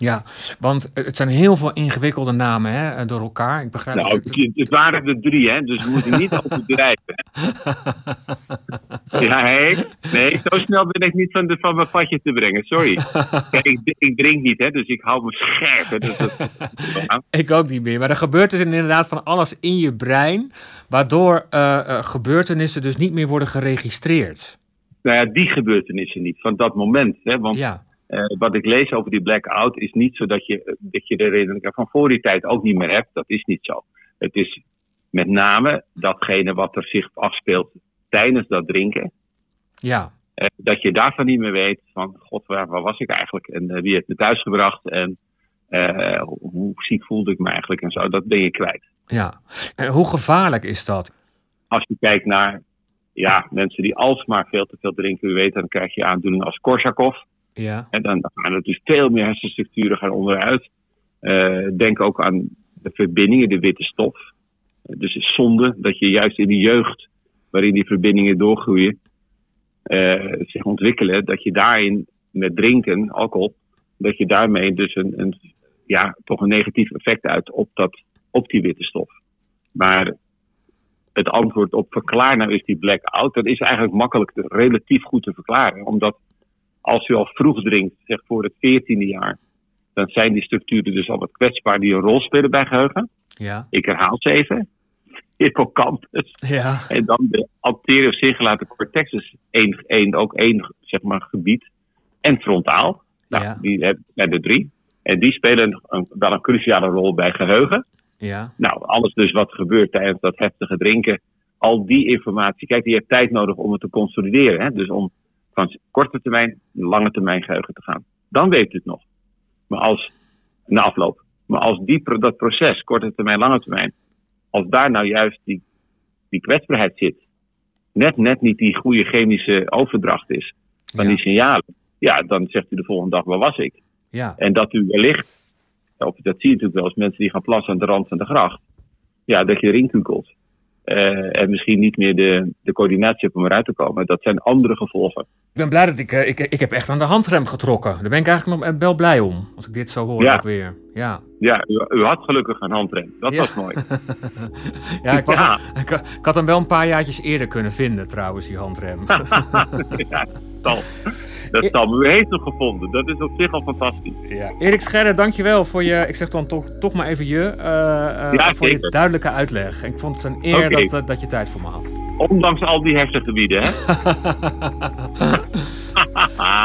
Ja, 0.00 0.22
want 0.58 0.90
het 0.94 1.16
zijn 1.16 1.28
heel 1.28 1.56
veel 1.56 1.72
ingewikkelde 1.72 2.32
namen 2.32 2.72
hè, 2.72 2.90
eh, 2.90 3.06
door 3.06 3.20
elkaar. 3.20 3.62
Ik 3.62 3.70
begrijp 3.70 3.96
Nou, 3.96 4.20
het- 4.54 4.68
waren 4.68 5.06
er 5.06 5.20
drie, 5.20 5.50
hè, 5.50 5.60
dus 5.60 5.84
we 5.84 5.90
moeten 5.90 6.18
niet 6.18 6.32
overdrijven. 6.32 7.14
Ja, 9.10 9.44
hé. 9.44 9.74
Nee, 10.12 10.36
zo 10.44 10.58
snel 10.58 10.86
ben 10.86 11.08
ik 11.08 11.14
niet 11.14 11.30
van, 11.32 11.46
de, 11.46 11.56
van 11.60 11.74
mijn 11.74 11.90
padje 11.90 12.20
te 12.22 12.32
brengen, 12.32 12.64
sorry. 12.64 12.94
Kijk, 13.50 13.64
ik, 13.66 13.80
ik 13.98 14.16
drink 14.16 14.42
niet, 14.42 14.58
hè, 14.58 14.70
dus 14.70 14.86
ik 14.86 15.00
hou 15.02 15.24
me 15.24 15.32
scherp. 15.32 15.86
Hè, 15.90 15.98
dus 15.98 16.16
dat, 16.16 16.32
Ik 17.40 17.50
ook 17.50 17.68
niet 17.68 17.82
meer. 17.82 17.98
Maar 17.98 18.10
er 18.10 18.16
gebeurt 18.16 18.50
dus 18.50 18.60
inderdaad 18.60 19.08
van 19.08 19.24
alles 19.24 19.56
in 19.60 19.78
je 19.78 19.94
brein, 19.94 20.52
waardoor 20.88 21.46
eh, 21.50 21.78
eh, 21.78 22.04
gebeurtenissen 22.04 22.82
dus 22.82 22.96
niet 22.96 23.12
meer 23.12 23.26
worden 23.28 23.48
geregistreerd. 23.48 24.58
nou 25.02 25.16
ja, 25.16 25.32
die 25.32 25.48
gebeurtenissen 25.48 26.22
niet, 26.22 26.40
van 26.40 26.56
dat 26.56 26.74
moment. 26.74 27.16
Hè, 27.24 27.38
want 27.38 27.56
Ja, 27.56 27.82
Eh, 28.10 28.24
wat 28.38 28.54
ik 28.54 28.64
lees 28.64 28.92
over 28.92 29.10
die 29.10 29.22
blackout 29.22 29.76
is 29.76 29.92
niet 29.92 30.16
zo 30.16 30.26
dat 30.26 30.46
je, 30.46 30.76
dat 30.78 31.08
je 31.08 31.16
de 31.16 31.24
herinneringen 31.24 31.72
van 31.72 31.88
voor 31.90 32.08
die 32.08 32.20
tijd 32.20 32.44
ook 32.44 32.62
niet 32.62 32.76
meer 32.76 32.90
hebt. 32.90 33.08
Dat 33.12 33.24
is 33.26 33.44
niet 33.44 33.64
zo. 33.64 33.84
Het 34.18 34.34
is 34.34 34.62
met 35.10 35.26
name 35.26 35.84
datgene 35.94 36.54
wat 36.54 36.76
er 36.76 36.84
zich 36.84 37.10
afspeelt 37.14 37.70
tijdens 38.08 38.48
dat 38.48 38.66
drinken. 38.66 39.12
ja, 39.74 40.12
eh, 40.40 40.46
dat 40.56 40.82
je 40.82 40.92
daarvan 40.92 41.26
niet 41.26 41.38
meer 41.38 41.52
weet 41.52 41.80
van, 41.92 42.16
god, 42.18 42.46
waar, 42.46 42.66
waar 42.66 42.82
was 42.82 42.98
ik 42.98 43.10
eigenlijk? 43.10 43.46
En 43.46 43.70
eh, 43.70 43.82
wie 43.82 43.92
heeft 43.92 44.08
me 44.08 44.14
thuis 44.14 44.42
gebracht? 44.42 44.88
En 44.88 45.18
eh, 45.68 46.22
hoe 46.22 46.72
ziek 46.76 47.04
voelde 47.04 47.30
ik 47.30 47.38
me 47.38 47.50
eigenlijk? 47.50 47.80
En 47.80 47.90
zo, 47.90 48.08
dat 48.08 48.24
ben 48.24 48.42
je 48.42 48.50
kwijt. 48.50 48.84
ja. 49.06 49.40
En 49.76 49.88
hoe 49.88 50.06
gevaarlijk 50.06 50.64
is 50.64 50.84
dat? 50.84 51.14
Als 51.68 51.84
je 51.88 51.96
kijkt 52.00 52.24
naar 52.24 52.62
ja, 53.12 53.46
mensen 53.50 53.82
die 53.82 53.96
alsmaar 53.96 54.46
veel 54.50 54.66
te 54.66 54.76
veel 54.80 54.92
drinken, 54.92 55.28
u 55.28 55.32
weet, 55.32 55.54
dan 55.54 55.68
krijg 55.68 55.94
je 55.94 56.04
aandoeningen 56.04 56.46
als 56.46 56.58
Korsakoff. 56.58 57.24
Ja, 57.52 57.86
En 57.90 58.02
dan 58.02 58.30
gaan 58.34 58.60
dus 58.60 58.80
veel 58.84 59.08
meer 59.08 59.24
hersenstructuren 59.24 59.96
gaan 59.96 60.10
onderuit. 60.10 60.68
Eh, 61.20 61.66
denk 61.76 62.00
ook 62.00 62.20
aan 62.20 62.48
de 62.74 62.90
verbindingen, 62.92 63.48
de 63.48 63.58
witte 63.58 63.82
stof. 63.82 64.18
Dus 64.82 65.14
het 65.14 65.22
is 65.22 65.34
zonde 65.34 65.74
dat 65.76 65.98
je 65.98 66.10
juist 66.10 66.38
in 66.38 66.48
de 66.48 66.56
jeugd, 66.56 67.08
waarin 67.50 67.74
die 67.74 67.86
verbindingen 67.86 68.38
doorgroeien, 68.38 68.98
eh, 69.82 70.32
zich 70.38 70.64
ontwikkelen, 70.64 71.24
dat 71.24 71.42
je 71.42 71.52
daarin 71.52 72.06
met 72.30 72.56
drinken, 72.56 73.10
alcohol, 73.10 73.54
dat 73.98 74.16
je 74.16 74.26
daarmee 74.26 74.74
dus 74.74 74.94
een, 74.94 75.12
een, 75.16 75.34
ja, 75.86 76.16
toch 76.24 76.40
een 76.40 76.48
negatief 76.48 76.90
effect 76.90 77.24
uit 77.24 77.50
op, 77.50 77.68
dat, 77.74 78.02
op 78.30 78.48
die 78.48 78.62
witte 78.62 78.84
stof. 78.84 79.10
Maar 79.72 80.14
het 81.12 81.28
antwoord 81.28 81.72
op 81.72 81.86
verklaar 81.90 82.36
nou 82.36 82.52
is 82.54 82.64
die 82.64 82.78
blackout, 82.78 83.34
dat 83.34 83.46
is 83.46 83.58
eigenlijk 83.58 83.94
makkelijk 83.94 84.32
relatief 84.34 85.02
goed 85.02 85.22
te 85.22 85.32
verklaren. 85.32 85.86
Omdat 85.86 86.18
als 86.80 87.08
u 87.08 87.14
al 87.14 87.26
vroeg 87.26 87.62
drinkt, 87.62 87.94
zeg 88.04 88.20
voor 88.26 88.42
het 88.42 88.52
14e 88.54 89.06
jaar, 89.08 89.38
dan 89.94 90.08
zijn 90.08 90.32
die 90.32 90.42
structuren 90.42 90.94
dus 90.94 91.08
al 91.08 91.18
wat 91.18 91.32
kwetsbaar 91.32 91.78
die 91.78 91.94
een 91.94 92.00
rol 92.00 92.20
spelen 92.20 92.50
bij 92.50 92.66
geheugen. 92.66 93.08
ja, 93.28 93.66
Ik 93.70 93.84
herhaal 93.84 94.16
ze 94.18 94.30
even. 94.32 94.68
Hippocampus. 95.36 96.34
ja, 96.48 96.78
En 96.88 97.04
dan 97.04 97.26
de 97.30 97.48
anterior 97.60 98.12
cingulate 98.14 98.66
cortex, 98.66 99.10
dus 99.10 99.34
één, 99.50 99.84
één, 99.86 100.14
ook 100.14 100.34
één 100.34 100.74
zeg 100.80 101.02
maar, 101.02 101.22
gebied. 101.22 101.70
En 102.20 102.40
frontaal. 102.40 103.02
Nou, 103.28 103.44
Ja. 103.44 103.58
die 103.60 103.84
hebben 103.84 104.38
er 104.38 104.40
drie. 104.40 104.70
En 105.02 105.20
die 105.20 105.32
spelen 105.32 105.80
een, 105.88 106.06
wel 106.08 106.32
een 106.32 106.40
cruciale 106.40 106.86
rol 106.86 107.14
bij 107.14 107.32
geheugen. 107.32 107.86
ja, 108.18 108.52
Nou, 108.56 108.84
alles 108.84 109.14
dus 109.14 109.32
wat 109.32 109.52
gebeurt 109.52 109.92
tijdens 109.92 110.20
dat 110.20 110.38
heftige 110.38 110.76
drinken. 110.76 111.20
Al 111.58 111.86
die 111.86 112.06
informatie. 112.06 112.66
Kijk, 112.66 112.84
je 112.84 112.94
hebt 112.94 113.08
tijd 113.08 113.30
nodig 113.30 113.54
om 113.56 113.72
het 113.72 113.80
te 113.80 113.88
consolideren. 113.90 114.60
Hè? 114.60 114.70
Dus 114.70 114.88
om 114.90 115.10
van 115.52 115.78
korte 115.90 116.20
termijn 116.20 116.60
naar 116.72 116.88
lange 116.88 117.10
termijn 117.10 117.42
geheugen 117.42 117.74
te 117.74 117.82
gaan. 117.82 118.04
Dan 118.28 118.48
weet 118.50 118.72
u 118.72 118.76
het 118.76 118.84
nog. 118.84 119.02
Maar 119.66 119.80
als, 119.80 120.10
na 120.66 120.82
afloop. 120.82 121.22
Maar 121.46 121.60
als 121.60 121.78
die, 121.84 122.18
dat 122.18 122.36
proces, 122.36 122.82
korte 122.82 123.12
termijn, 123.14 123.38
lange 123.38 123.60
termijn. 123.60 123.92
Als 124.50 124.66
daar 124.68 124.90
nou 124.90 125.06
juist 125.06 125.40
die, 125.44 125.62
die 126.28 126.40
kwetsbaarheid 126.40 126.92
zit. 126.94 127.16
Net, 127.92 128.16
net 128.16 128.40
niet 128.40 128.58
die 128.58 128.76
goede 128.76 129.04
chemische 129.04 129.70
overdracht 129.70 130.30
is. 130.30 130.54
Van 130.84 131.04
Ja. 131.04 131.10
die 131.10 131.18
signalen. 131.18 131.64
Ja, 131.98 132.16
dan 132.16 132.46
zegt 132.48 132.66
u 132.72 132.76
de 132.76 132.84
volgende 132.84 133.10
dag, 133.16 133.24
waar 133.24 133.38
was 133.38 133.56
ik? 133.56 133.74
ja, 134.10 134.34
En 134.36 134.52
dat 134.52 134.72
u 134.72 134.84
wellicht, 134.86 135.28
of 135.98 136.16
dat 136.16 136.34
zie 136.40 136.48
je 136.48 136.54
natuurlijk 136.54 136.74
wel 136.74 136.84
eens 136.84 136.94
mensen 136.94 137.18
die 137.18 137.30
gaan 137.30 137.42
plassen 137.42 137.72
aan 137.72 137.78
de 137.78 137.84
rand 137.84 138.08
van 138.08 138.18
de 138.18 138.24
gracht. 138.24 138.60
Ja, 139.24 139.44
dat 139.44 139.60
je 139.60 139.66
erin 139.66 139.88
kukelt. 139.88 140.28
Eh, 140.90 141.40
en 141.40 141.50
misschien 141.50 141.78
niet 141.78 141.96
meer 141.96 142.14
de, 142.14 142.52
de 142.62 142.72
coördinatie 142.72 143.18
hebt 143.20 143.34
om 143.34 143.44
eruit 143.44 143.64
te 143.64 143.72
komen. 143.72 144.06
Dat 144.06 144.22
zijn 144.22 144.38
andere 144.38 144.76
gevolgen. 144.76 145.22
Ik 145.22 145.26
ben 145.52 145.68
blij 145.68 145.86
dat 145.86 145.98
ik, 145.98 146.12
eh, 146.12 146.28
ik... 146.28 146.38
Ik 146.40 146.60
heb 146.60 146.72
echt 146.72 146.88
aan 146.88 146.98
de 146.98 147.04
handrem 147.04 147.46
getrokken. 147.46 147.90
Daar 148.00 148.08
ben 148.10 148.18
ik 148.18 148.26
eigenlijk 148.26 148.64
nog 148.64 148.74
wel 148.78 148.94
blij 148.94 149.20
om. 149.20 149.48
Als 149.56 149.66
ik 149.66 149.74
dit 149.74 149.90
zo 149.90 150.06
hoor 150.06 150.22
Ja. 150.22 150.34
ook 150.34 150.42
weer. 150.42 150.74
Ja, 150.94 151.20
Ja, 151.40 151.64
u, 151.66 151.96
u 151.98 152.02
had 152.04 152.18
gelukkig 152.24 152.60
een 152.60 152.70
handrem. 152.70 153.14
Dat 153.20 153.32
Ja. 153.32 153.38
was 153.38 153.54
mooi. 153.54 153.74
ja, 155.02 155.18
ik, 155.18 155.24
was 155.24 155.38
Ja. 155.38 155.46
al- 155.52 155.80
ik, 155.80 155.90
ik 155.90 156.24
had 156.24 156.34
hem 156.34 156.46
wel 156.46 156.58
een 156.58 156.66
paar 156.66 156.86
jaartjes 156.86 157.22
eerder 157.22 157.46
kunnen 157.46 157.72
vinden 157.72 158.08
trouwens, 158.08 158.46
die 158.46 158.56
handrem. 158.56 159.00
ja, 159.06 160.24
dat 160.24 160.28
zal. 160.62 160.78
Dat 161.50 161.68
zal. 161.72 161.86
Maar 161.86 162.06
u 162.06 162.10
heeft 162.10 162.30
hem 162.30 162.40
gevonden. 162.40 162.90
Dat 162.90 163.08
is 163.08 163.16
op 163.18 163.30
zich 163.36 163.52
al 163.52 163.60
fantastisch. 163.60 164.12
Ja. 164.28 164.50
Erik 164.58 164.80
Scherder, 164.80 165.14
dankjewel 165.14 165.64
voor 165.64 165.84
je, 165.84 166.04
ik 166.08 166.14
zeg 166.14 166.28
dan 166.28 166.46
toch, 166.46 166.64
toch 166.80 166.92
maar 166.92 167.06
even 167.06 167.26
je, 167.26 167.40
eh, 167.40 168.26
eh, 168.26 168.32
Ja, 168.32 168.54
voor 168.54 168.70
je 168.70 168.78
duidelijke 168.78 169.30
uitleg. 169.30 169.84
Ik 169.84 169.98
vond 169.98 170.16
het 170.16 170.24
een 170.24 170.38
eer 170.42 170.70
dat, 170.70 170.92
eh, 170.92 171.06
dat 171.06 171.20
je 171.20 171.26
tijd 171.26 171.48
voor 171.48 171.60
me 171.60 171.66
had. 171.66 171.98
Ondanks 172.28 172.62
al 172.62 172.82
die 172.82 172.96
hersengebieden, 172.96 173.62
hè? 173.62 173.68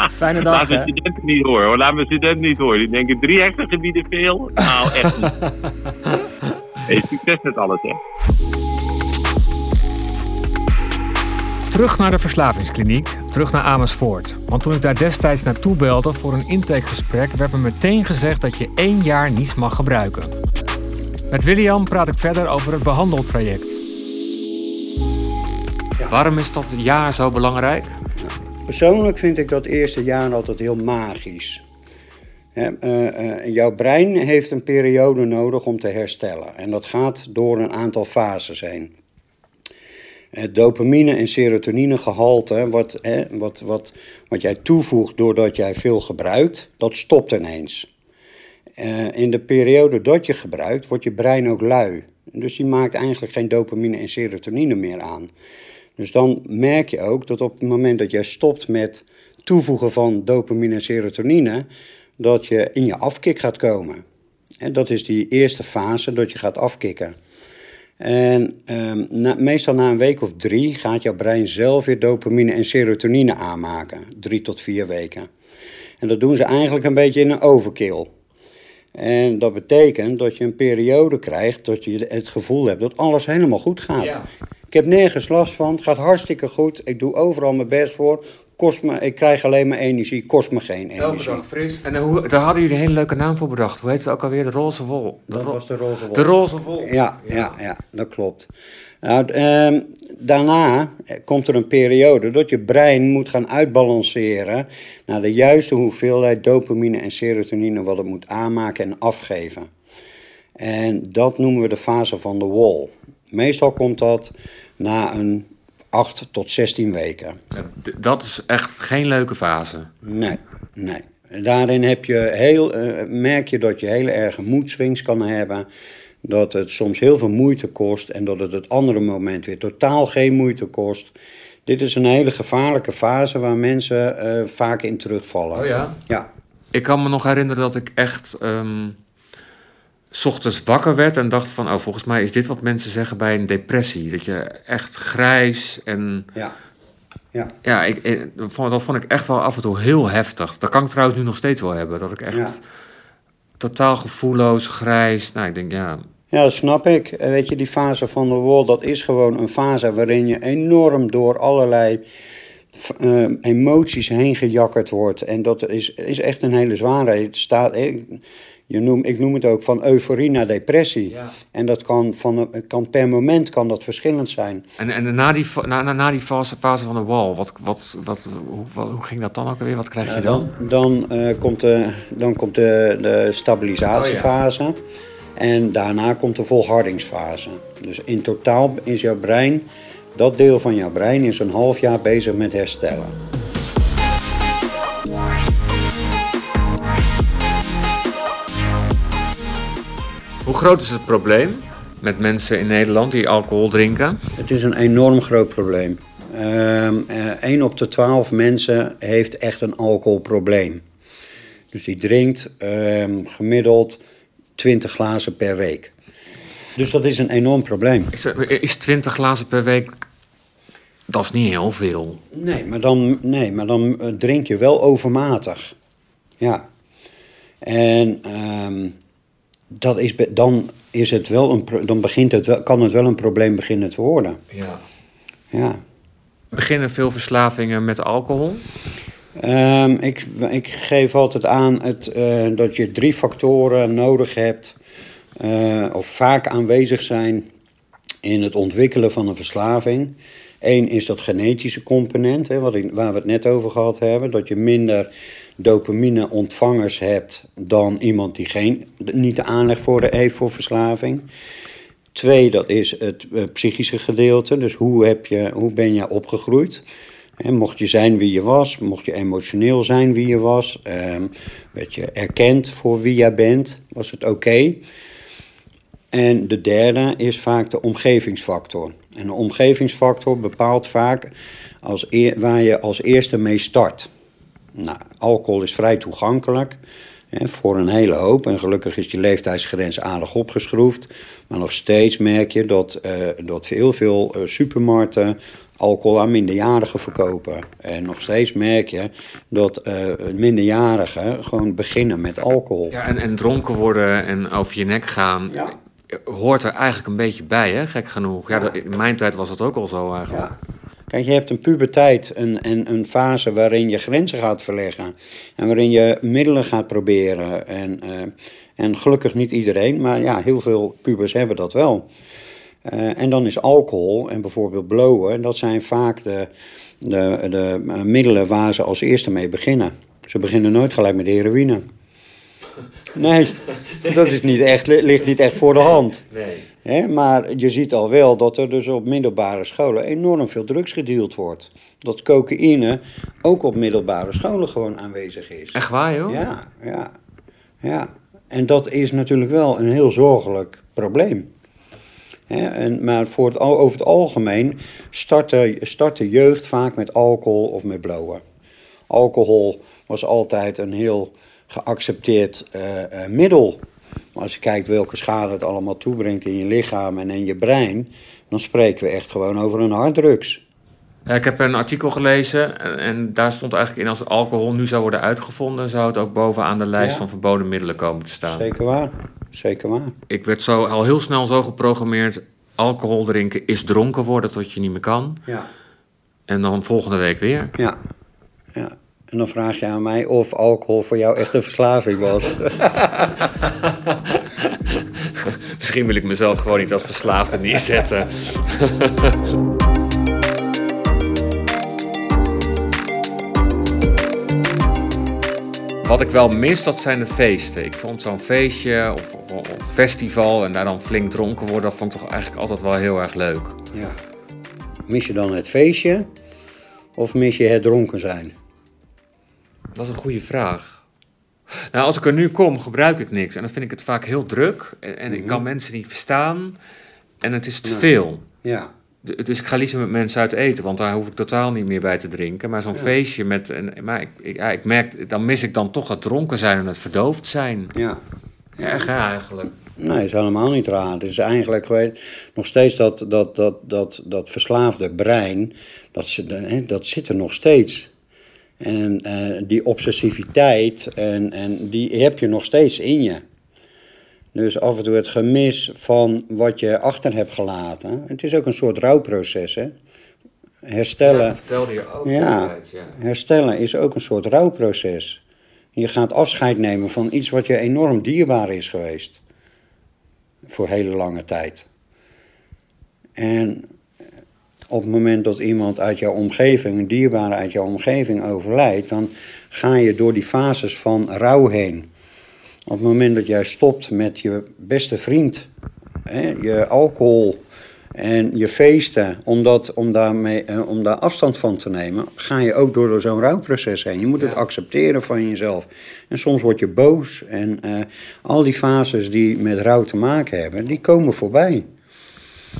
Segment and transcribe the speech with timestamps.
[0.09, 0.87] Fijne Laat dag, mijn hè?
[0.87, 1.77] studenten niet horen, hoor.
[1.77, 2.79] Laat mijn studenten niet horen.
[2.79, 4.49] Die denken drie hersengebieden veel.
[4.53, 5.33] Nou, echt niet.
[6.85, 7.93] Hey, succes met alles, hè?
[11.75, 14.35] Terug naar de verslavingskliniek, terug naar Amersfoort.
[14.49, 18.57] Want toen ik daar destijds naartoe belde voor een intakegesprek, werd me meteen gezegd dat
[18.57, 20.23] je één jaar niets mag gebruiken.
[21.31, 23.79] Met William praat ik verder over het behandeltraject.
[26.09, 27.85] Waarom is dat jaar zo belangrijk?
[28.65, 31.63] Persoonlijk vind ik dat eerste jaar altijd heel magisch.
[32.53, 36.57] Eh, eh, jouw brein heeft een periode nodig om te herstellen.
[36.57, 39.04] En dat gaat door een aantal fases heen.
[40.35, 43.93] Het dopamine- en serotoninegehalte, wat, hè, wat, wat,
[44.27, 47.97] wat jij toevoegt doordat jij veel gebruikt, dat stopt ineens.
[48.73, 52.03] Eh, in de periode dat je gebruikt, wordt je brein ook lui.
[52.23, 55.29] Dus die maakt eigenlijk geen dopamine en serotonine meer aan.
[55.95, 59.03] Dus dan merk je ook dat op het moment dat jij stopt met
[59.43, 61.65] toevoegen van dopamine en serotonine,
[62.15, 64.05] dat je in je afkik gaat komen.
[64.57, 67.15] En dat is die eerste fase dat je gaat afkicken.
[67.97, 72.51] En ehm, na- meestal na een week of drie gaat jouw brein zelf weer dopamine
[72.51, 73.99] en serotonine aanmaken.
[74.19, 75.27] Drie tot vier weken.
[75.99, 78.05] En dat doen ze eigenlijk een beetje in een overkill.
[78.91, 83.25] En dat betekent dat je een periode krijgt dat je het gevoel hebt dat alles
[83.25, 84.03] helemaal goed gaat.
[84.03, 84.23] Ja.
[84.69, 85.71] heb nergens last van.
[85.71, 86.81] Het gaat hartstikke goed.
[86.83, 88.25] Ik doe overal mijn best voor.
[88.55, 90.25] Kost me, ik krijg alleen maar energie.
[90.25, 91.29] Kost me geen Elke energie.
[91.31, 91.81] dag fris.
[91.81, 93.79] En hoe, daar hadden jullie een hele leuke naam voor bedacht.
[93.79, 94.43] Hoe heet het ook alweer?
[94.43, 95.19] De roze wol.
[95.25, 96.13] De, Dat ro- was de roze wol.
[96.13, 96.85] de roze wol.
[96.85, 98.45] Ja, ja, ja, dat klopt.
[99.01, 99.79] Nou, ehm,
[100.17, 100.91] daarna
[101.25, 104.67] komt er een periode dat je brein moet gaan uitbalanceren
[105.05, 109.63] naar de juiste hoeveelheid dopamine en serotonine wat het moet aanmaken en afgeven.
[110.55, 112.87] En dat noemen we de fase van de wall.
[113.29, 114.31] Meestal komt dat
[114.75, 115.45] na een
[115.95, 117.39] 8 tot 16 weken.
[117.97, 119.85] Dat is echt geen leuke fase.
[119.99, 120.37] Nee,
[120.73, 121.01] nee.
[121.41, 125.67] Daarin heb je heel, eh, merk je dat je hele erge moedswings kan hebben.
[126.21, 130.05] Dat het soms heel veel moeite kost en dat het het andere moment weer totaal
[130.05, 131.11] geen moeite kost.
[131.63, 135.59] Dit is een hele gevaarlijke fase waar mensen eh, vaak in terugvallen.
[135.59, 135.95] Oh ja?
[136.07, 136.31] Ja,
[136.71, 138.33] Ik kan me nog herinneren dat ik echt...
[138.41, 138.87] ehm,
[140.23, 141.67] ochtends wakker werd en dacht van...
[141.71, 144.09] Oh, volgens mij is dit wat mensen zeggen bij een depressie.
[144.09, 144.33] Dat je
[144.65, 146.25] echt grijs en...
[146.33, 146.53] ja.
[147.31, 150.57] Ja, Ja, ik, dat vond- ik echt wel af en toe heel heftig.
[150.57, 151.99] Dat kan ik trouwens nu nog steeds wel hebben.
[151.99, 152.67] Dat ik echt Ja.
[153.57, 155.31] totaal gevoelloos, grijs...
[155.31, 155.99] Nou, ik denk, ja...
[156.27, 157.07] ja, dat snap ik.
[157.11, 160.43] Eh, Weet je, die fase van de wol, dat is gewoon een fase waarin je
[160.43, 161.99] enorm door allerlei
[162.99, 165.21] eh, emoties heen gejakkerd wordt.
[165.21, 167.11] En dat is, is echt een hele zware.
[167.11, 168.03] Het staat, ik,
[168.67, 171.09] je noem, ik noem het ook van euforie naar depressie.
[171.09, 171.31] Ja.
[171.51, 174.65] En dat kan, van, kan per moment kan dat verschillend zijn.
[174.77, 177.97] En, en na die, na, na, na die fase, fase van de wall, wat, wat,
[178.03, 179.75] wat, hoe, wat- hoe ging dat dan ook weer?
[179.75, 180.49] Wat krijg je dan?
[180.69, 184.73] dan eh, komt, de, dan komt de, de stabilisatiefase.
[185.33, 187.49] En daarna komt de volhardingsfase.
[187.81, 189.63] Dus in totaal is jouw brein,
[190.15, 193.05] dat deel van jouw brein, is een half jaar bezig met herstellen.
[200.55, 201.49] Hoe groot is het probleem
[201.99, 204.19] met mensen in Nederland die alcohol drinken?
[204.31, 205.99] Het is een enorm groot probleem.
[206.33, 206.95] Ehm
[207.41, 210.81] 1 op de 12 mensen heeft echt een alcoholprobleem.
[211.69, 213.99] Dus die drinkt ehm, gemiddeld
[214.55, 215.91] 20 glazen per week.
[216.75, 218.05] Dus dat is een enorm probleem.
[218.09, 219.91] Is, is 20 glazen per week,
[221.05, 222.19] dat is niet heel veel.
[222.31, 225.75] Nee, maar dan, nee, maar dan eh, drink je wel overmatig.
[226.37, 226.69] Ja.
[227.59, 228.87] En ehm,
[229.67, 233.15] dat is, dan, is het wel een, dan begint het wel, kan het wel een
[233.15, 234.37] probleem beginnen te worden.
[234.51, 234.81] Ja.
[235.49, 235.75] Ja.
[236.49, 238.53] Beginnen veel verslavingen met alcohol?
[239.41, 244.75] Ehm, ik, ik geef altijd aan het, eh, dat je drie factoren nodig hebt,
[245.37, 247.49] eh, of vaak aanwezig zijn
[248.19, 250.13] in het ontwikkelen van een verslaving.
[250.59, 254.31] Eén is dat genetische component, hè, wat ik, waar we het net over gehad hebben,
[254.31, 255.13] dat je minder
[255.55, 261.21] dopamine-ontvangers hebt dan iemand die geen, niet de aanleg voor de, heeft voor verslaving.
[262.11, 264.57] Twee, dat is het eh, psychische gedeelte.
[264.57, 266.83] Dus hoe, heb je, hoe ben je opgegroeid?
[267.35, 271.21] Hè, mocht je zijn wie je was, mocht je emotioneel zijn wie je was, ehm,
[271.71, 274.73] werd je erkend voor wie jij bent, was het oké.
[276.09, 278.93] En de derde is vaak de omgevingsfactor.
[279.15, 281.31] En de omgevingsfactor bepaalt vaak
[281.81, 284.09] als waar je als eerste mee start.
[284.75, 286.77] Nou, alcohol is vrij toegankelijk
[287.29, 288.45] hè, voor een hele hoop.
[288.47, 291.07] En gelukkig is die leeftijdsgrens aardig opgeschroefd.
[291.47, 295.39] Maar nog steeds merk je dat, eh, dat heel veel eh, supermarkten
[295.77, 297.59] alcohol aan minderjarigen verkopen.
[297.77, 299.09] En nog steeds merk je
[299.47, 299.93] dat eh,
[300.33, 302.87] minderjarigen gewoon beginnen met alcohol.
[302.91, 305.73] Ja, en, en dronken worden en over je nek gaan, Ja.
[306.25, 307.87] hoort er eigenlijk een beetje bij, hè?
[307.87, 308.49] gek genoeg.
[308.49, 310.49] Ja, in mijn tijd was dat ook al zo eigenlijk.
[310.49, 310.57] Ja.
[311.07, 315.15] Kijk, je hebt een puberteit en een, een fase waarin je grenzen gaat verleggen.
[315.55, 317.67] En waarin je middelen gaat proberen.
[317.67, 318.09] En, eh,
[318.75, 322.09] en gelukkig niet iedereen, maar ja, heel veel pubers hebben dat wel.
[322.81, 326.47] Eh, en dan is alcohol en bijvoorbeeld blowen, dat zijn vaak de,
[326.99, 329.91] de, de eh, middelen waar ze als eerste mee beginnen.
[330.25, 331.81] Ze beginnen nooit gelijk met heroïne.
[333.13, 333.47] Nee,
[334.13, 336.23] dat is niet echt, ligt niet echt voor de hand.
[336.33, 336.73] Nee.
[337.09, 341.35] Maar je ziet al wel dat er dus op middelbare scholen enorm veel drugs gedeeld
[341.35, 341.71] wordt.
[341.99, 342.99] Dat cocaïne
[343.41, 345.71] ook op middelbare scholen gewoon aanwezig is.
[345.71, 346.31] Echt waar, joh?
[346.31, 347.11] Ja, ja,
[347.79, 348.09] ja.
[348.47, 351.53] En dat is natuurlijk wel een heel zorgelijk probleem.
[352.47, 354.77] En, maar voor het, over het algemeen
[355.09, 358.41] start de, start de jeugd vaak met alcohol of met blowen.
[359.07, 361.31] Alcohol was altijd een heel
[361.67, 363.79] geaccepteerd eh, eh, middel.
[364.35, 367.55] Maar als je kijkt welke schade het allemaal toebrengt in je lichaam en in je
[367.55, 368.07] brein,
[368.49, 370.63] dan spreken we echt gewoon over een harddrugs.
[371.25, 375.01] Ik heb een artikel gelezen en, en daar stond eigenlijk in als alcohol nu zou
[375.01, 377.17] worden uitgevonden, zou het ook bovenaan de lijst Ja.
[377.17, 378.57] van verboden middelen komen te staan.
[378.59, 379.09] Zeker waar,
[379.49, 380.01] zeker waar.
[380.27, 382.41] Ik werd zo, al heel snel zo geprogrammeerd,
[382.75, 385.37] alcohol drinken is dronken worden tot je niet meer kan.
[385.45, 385.65] Ja.
[386.45, 387.69] En dan volgende week weer.
[387.75, 387.97] Ja.
[388.73, 388.97] ja.
[389.25, 392.53] En dan vraag je aan mij of alcohol voor jou echt een verslaving was.
[395.77, 398.27] Misschien wil ik mezelf gewoon niet als verslaafde neerzetten.
[406.07, 407.85] Wat ik wel mis, dat zijn de feesten.
[407.85, 411.93] Ik vond zo'n feestje of, of, of festival en daar dan flink dronken worden, dat
[411.99, 413.67] vond ik toch eigenlijk altijd wel heel erg leuk.
[413.93, 414.09] ja.
[415.05, 416.25] Mis je dan het feestje
[417.15, 418.53] of mis je het dronken zijn?
[419.93, 420.94] Dat is een goede vraag.
[421.91, 423.55] Nou, als ik er nu kom, gebruik ik niks.
[423.55, 424.91] En dan vind ik het vaak heel druk.
[424.99, 426.77] En, en ik kan mensen niet verstaan.
[427.39, 428.43] En het is te veel.
[428.61, 428.91] Ja.
[429.21, 431.99] Dus ik ga liever met mensen uit eten, want daar hoef ik totaal niet meer
[431.99, 432.69] bij te drinken.
[432.69, 433.69] Maar zo'n feestje met.
[433.69, 436.77] Een, maar ik, ik, ja, ik merk, dan mis ik dan toch het dronken zijn
[436.77, 437.87] en het verdoofd zijn.
[437.95, 438.19] Ja.
[438.77, 439.69] Erg eigenlijk.
[439.95, 441.13] Nee, is helemaal niet raar.
[441.13, 442.19] Het is eigenlijk weet,
[442.53, 445.73] nog steeds dat, dat, dat, dat, dat verslaafde brein,
[446.11, 448.09] dat, hè, dat zit er nog steeds.
[448.77, 453.35] En eh, die obsessiviteit, en, en die heb je nog steeds in je.
[454.51, 458.23] Dus af en toe het gemis van wat je achter hebt gelaten.
[458.27, 459.89] Het is ook een soort rouwproces, hè.
[460.79, 461.45] Herstellen.
[461.45, 462.77] Ja, vertelde je ook Ja.
[462.91, 463.07] ja.
[463.17, 465.45] Herstellen is ook een soort rouwproces.
[465.91, 469.41] Je gaat afscheid nemen van iets wat je enorm dierbaar is geweest.
[470.65, 471.87] Voor hele lange tijd.
[473.33, 473.85] En
[474.89, 479.29] op het moment dat iemand uit jouw omgeving, een dierbare uit jouw omgeving overlijdt, dan
[479.69, 482.05] ga je door die fases van rouw heen.
[482.85, 485.67] Op het moment dat jij stopt met je beste vriend,
[486.23, 487.63] hè, je alcohol
[488.15, 492.59] en je feesten, om, dat, om, daarmee, eh, om daar afstand van te nemen, ga
[492.59, 494.19] je ook door, door zo'n rouwproces heen.
[494.19, 495.87] Je moet het accepteren van jezelf.
[496.27, 497.43] En soms word je boos.
[497.47, 497.99] En eh,
[498.41, 501.85] al die fases die met rouw te maken hebben, die komen voorbij.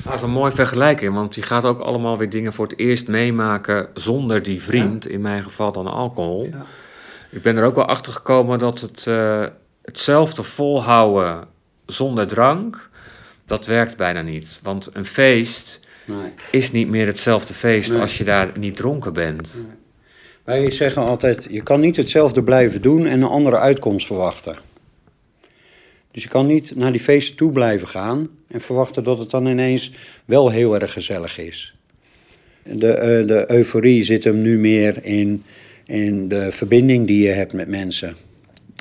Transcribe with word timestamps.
Dat 0.04 0.14
is 0.14 0.22
een 0.22 0.30
mooie 0.30 0.52
vergelijking, 0.52 1.14
want 1.14 1.34
je 1.34 1.42
gaat 1.42 1.64
ook 1.64 1.80
allemaal 1.80 2.18
weer 2.18 2.30
dingen 2.30 2.52
voor 2.52 2.66
het 2.66 2.78
eerst 2.78 3.08
meemaken 3.08 3.88
zonder 3.94 4.42
die 4.42 4.62
vriend, 4.62 5.08
in 5.08 5.20
mijn 5.20 5.42
geval 5.42 5.72
dan 5.72 5.86
alcohol. 5.86 6.50
Ik 7.30 7.42
ben 7.42 7.56
er 7.56 7.64
ook 7.64 7.74
wel 7.74 7.86
achter 7.86 8.12
gekomen 8.12 8.58
dat 8.58 8.80
het, 8.80 9.06
eh, 9.06 9.44
hetzelfde 9.82 10.42
volhouden 10.42 11.44
zonder 11.86 12.26
drank, 12.26 12.88
dat 13.46 13.66
werkt 13.66 13.96
bijna 13.96 14.20
niet. 14.20 14.60
Want 14.62 14.90
een 14.92 15.04
feest 15.04 15.80
Nee. 16.04 16.32
is 16.50 16.72
niet 16.72 16.88
meer 16.88 17.06
hetzelfde 17.06 17.54
feest 17.54 17.90
Nee. 17.92 18.00
als 18.00 18.18
je 18.18 18.24
daar 18.24 18.50
niet 18.58 18.76
dronken 18.76 19.12
bent. 19.12 19.68
Wij 20.44 20.70
zeggen 20.70 21.02
altijd, 21.02 21.46
je 21.50 21.62
kan 21.62 21.80
niet 21.80 21.96
hetzelfde 21.96 22.42
blijven 22.42 22.82
doen 22.82 23.06
en 23.06 23.22
een 23.22 23.28
andere 23.28 23.56
uitkomst 23.58 24.06
verwachten. 24.06 24.56
Dus 26.16 26.24
je 26.24 26.30
kan 26.30 26.46
niet 26.46 26.72
naar 26.76 26.92
die 26.92 27.00
feesten 27.00 27.36
toe 27.36 27.52
blijven 27.52 27.88
gaan 27.88 28.28
en 28.48 28.60
verwachten 28.60 29.04
dat 29.04 29.18
het 29.18 29.30
dan 29.30 29.46
ineens 29.46 29.92
wel 30.24 30.50
heel 30.50 30.80
erg 30.80 30.92
gezellig 30.92 31.38
is. 31.38 31.74
De, 32.62 32.88
eh, 32.92 33.26
de 33.26 33.44
euforie 33.48 34.04
zit 34.04 34.24
hem 34.24 34.42
nu 34.42 34.58
meer 34.58 34.98
in, 35.04 35.42
in 35.86 36.28
de 36.28 36.52
verbinding 36.52 37.06
die 37.06 37.22
je 37.22 37.32
hebt 37.32 37.52
met 37.52 37.68
mensen. 37.68 38.16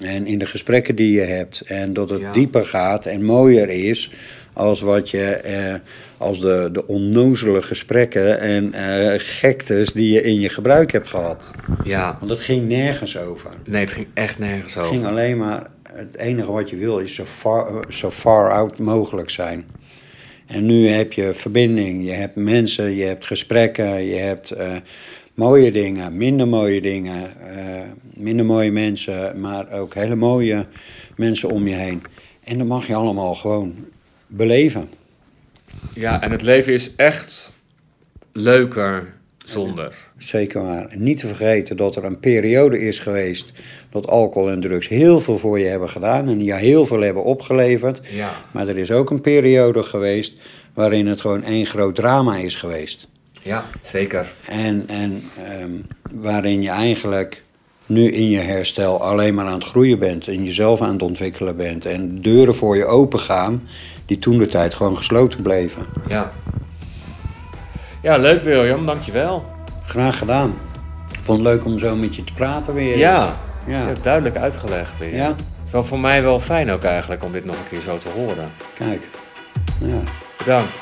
En 0.03 0.25
in 0.25 0.37
de 0.39 0.45
gesprekken 0.45 0.95
die 0.95 1.11
je 1.11 1.21
hebt. 1.21 1.61
En 1.61 1.93
dat 1.93 2.09
het 2.09 2.21
Ja. 2.21 2.31
dieper 2.31 2.65
gaat 2.65 3.05
en 3.05 3.23
mooier 3.23 3.69
is 3.69 4.11
als 4.53 4.81
wat 4.81 5.09
je, 5.09 5.23
eh, 5.25 5.73
als 6.17 6.39
de, 6.39 6.69
de 6.71 6.87
onnozele 6.87 7.61
gesprekken 7.61 8.39
en 8.39 8.73
eh, 8.73 9.13
gektes 9.17 9.91
die 9.91 10.11
je 10.13 10.21
in 10.21 10.39
je 10.39 10.49
gebruik 10.49 10.91
hebt 10.91 11.07
gehad. 11.07 11.51
Ja, 11.83 12.15
Want 12.19 12.31
het 12.31 12.39
ging 12.39 12.67
nergens 12.67 13.17
over. 13.17 13.49
nee, 13.65 13.81
het 13.81 13.91
ging 13.91 14.07
echt 14.13 14.39
nergens 14.39 14.73
Het 14.73 14.85
ging 14.85 14.97
over. 14.99 15.09
alleen 15.11 15.37
maar, 15.37 15.69
het 15.95 16.17
enige 16.17 16.51
wat 16.51 16.69
je 16.69 16.75
wil 16.75 16.99
is 16.99 17.15
zo 17.15 17.25
far, 17.25 17.85
zo 17.89 18.11
far 18.11 18.51
out 18.51 18.79
mogelijk 18.79 19.29
zijn. 19.29 19.65
En 20.45 20.65
nu 20.65 20.87
heb 20.87 21.13
je 21.13 21.33
verbinding, 21.33 22.05
je 22.05 22.11
hebt 22.11 22.35
mensen, 22.35 22.95
je 22.95 23.03
hebt 23.03 23.25
gesprekken, 23.25 24.03
je 24.03 24.15
hebt 24.15 24.51
eh, 24.51 24.75
mooie 25.33 25.71
dingen, 25.71 26.17
minder 26.17 26.47
mooie 26.47 26.81
dingen, 26.81 27.49
eh, 27.55 27.81
minder 28.13 28.45
mooie 28.45 28.71
mensen, 28.71 29.39
maar 29.39 29.71
ook 29.71 29.93
hele 29.93 30.15
mooie 30.15 30.65
mensen 31.15 31.49
om 31.49 31.67
je 31.67 31.75
heen. 31.75 32.03
En 32.43 32.57
dat 32.57 32.67
mag 32.67 32.87
je 32.87 32.95
allemaal 32.95 33.35
gewoon 33.35 33.85
beleven. 34.27 34.89
Ja, 35.93 36.21
en 36.21 36.31
het 36.31 36.41
leven 36.41 36.73
is 36.73 36.95
echt 36.95 37.53
leuker 38.31 39.13
zonder. 39.49 39.95
Zeker 40.17 40.63
waar. 40.63 40.87
En 40.87 41.03
niet 41.03 41.17
te 41.17 41.27
vergeten 41.27 41.77
dat 41.77 41.95
er 41.95 42.03
een 42.03 42.19
periode 42.19 42.79
is 42.79 42.99
geweest 42.99 43.51
dat 43.89 44.07
alcohol 44.07 44.49
en 44.49 44.61
drugs 44.61 44.87
heel 44.87 45.19
veel 45.19 45.37
voor 45.37 45.59
je 45.59 45.65
hebben 45.65 45.89
gedaan 45.89 46.27
en 46.27 46.43
je 46.43 46.53
heel 46.53 46.85
veel 46.85 47.01
hebben 47.01 47.23
opgeleverd. 47.23 48.01
Ja. 48.09 48.31
Maar 48.51 48.67
er 48.67 48.77
is 48.77 48.91
ook 48.91 49.09
een 49.09 49.21
periode 49.21 49.83
geweest 49.83 50.33
waarin 50.73 51.07
het 51.07 51.21
gewoon 51.21 51.43
één 51.43 51.65
groot 51.65 51.95
drama 51.95 52.35
is 52.35 52.55
geweest. 52.55 53.07
Ja, 53.41 53.65
zeker. 53.81 54.25
En, 54.49 54.83
en 54.87 55.23
ehm, 55.47 55.71
waarin 56.13 56.61
je 56.61 56.69
eigenlijk 56.69 57.43
nu 57.85 58.11
in 58.11 58.29
je 58.29 58.39
herstel 58.39 59.01
alleen 59.01 59.33
maar 59.33 59.45
aan 59.45 59.53
het 59.53 59.67
groeien 59.67 59.99
bent 59.99 60.27
en 60.27 60.43
jezelf 60.43 60.81
aan 60.81 60.93
het 60.93 61.01
ontwikkelen 61.01 61.55
bent. 61.55 61.85
En 61.85 62.21
deuren 62.21 62.55
voor 62.55 62.77
je 62.77 62.85
open 62.85 63.19
gaan 63.19 63.63
die 64.05 64.19
toen 64.19 64.37
de 64.37 64.47
tijd 64.47 64.73
gewoon 64.73 64.97
gesloten 64.97 65.41
bleven. 65.41 65.85
Ja. 66.07 66.33
Ja, 68.05 68.17
leuk 68.17 68.41
William, 68.41 68.85
dankjewel. 68.85 69.45
Graag 69.85 70.17
gedaan. 70.17 70.53
Ik 71.11 71.19
vond 71.23 71.37
het 71.37 71.47
leuk 71.47 71.65
om 71.65 71.79
zo 71.79 71.95
met 71.95 72.15
je 72.15 72.23
te 72.23 72.33
praten 72.33 72.73
weer. 72.73 72.97
Ja, 72.97 73.33
Ja. 73.65 73.79
je 73.79 73.85
hebt 73.85 74.03
duidelijk 74.03 74.37
uitgelegd 74.37 74.99
weer. 74.99 75.15
Ja, 75.15 75.35
Wel 75.71 75.83
voor 75.83 75.99
mij 75.99 76.23
wel 76.23 76.39
fijn 76.39 76.71
ook 76.71 76.83
eigenlijk 76.83 77.23
om 77.23 77.31
dit 77.31 77.45
nog 77.45 77.55
een 77.55 77.67
keer 77.69 77.79
zo 77.81 77.97
te 77.97 78.09
horen. 78.09 78.51
kijk. 78.73 79.07
Ja. 79.79 79.97
Bedankt. 80.37 80.79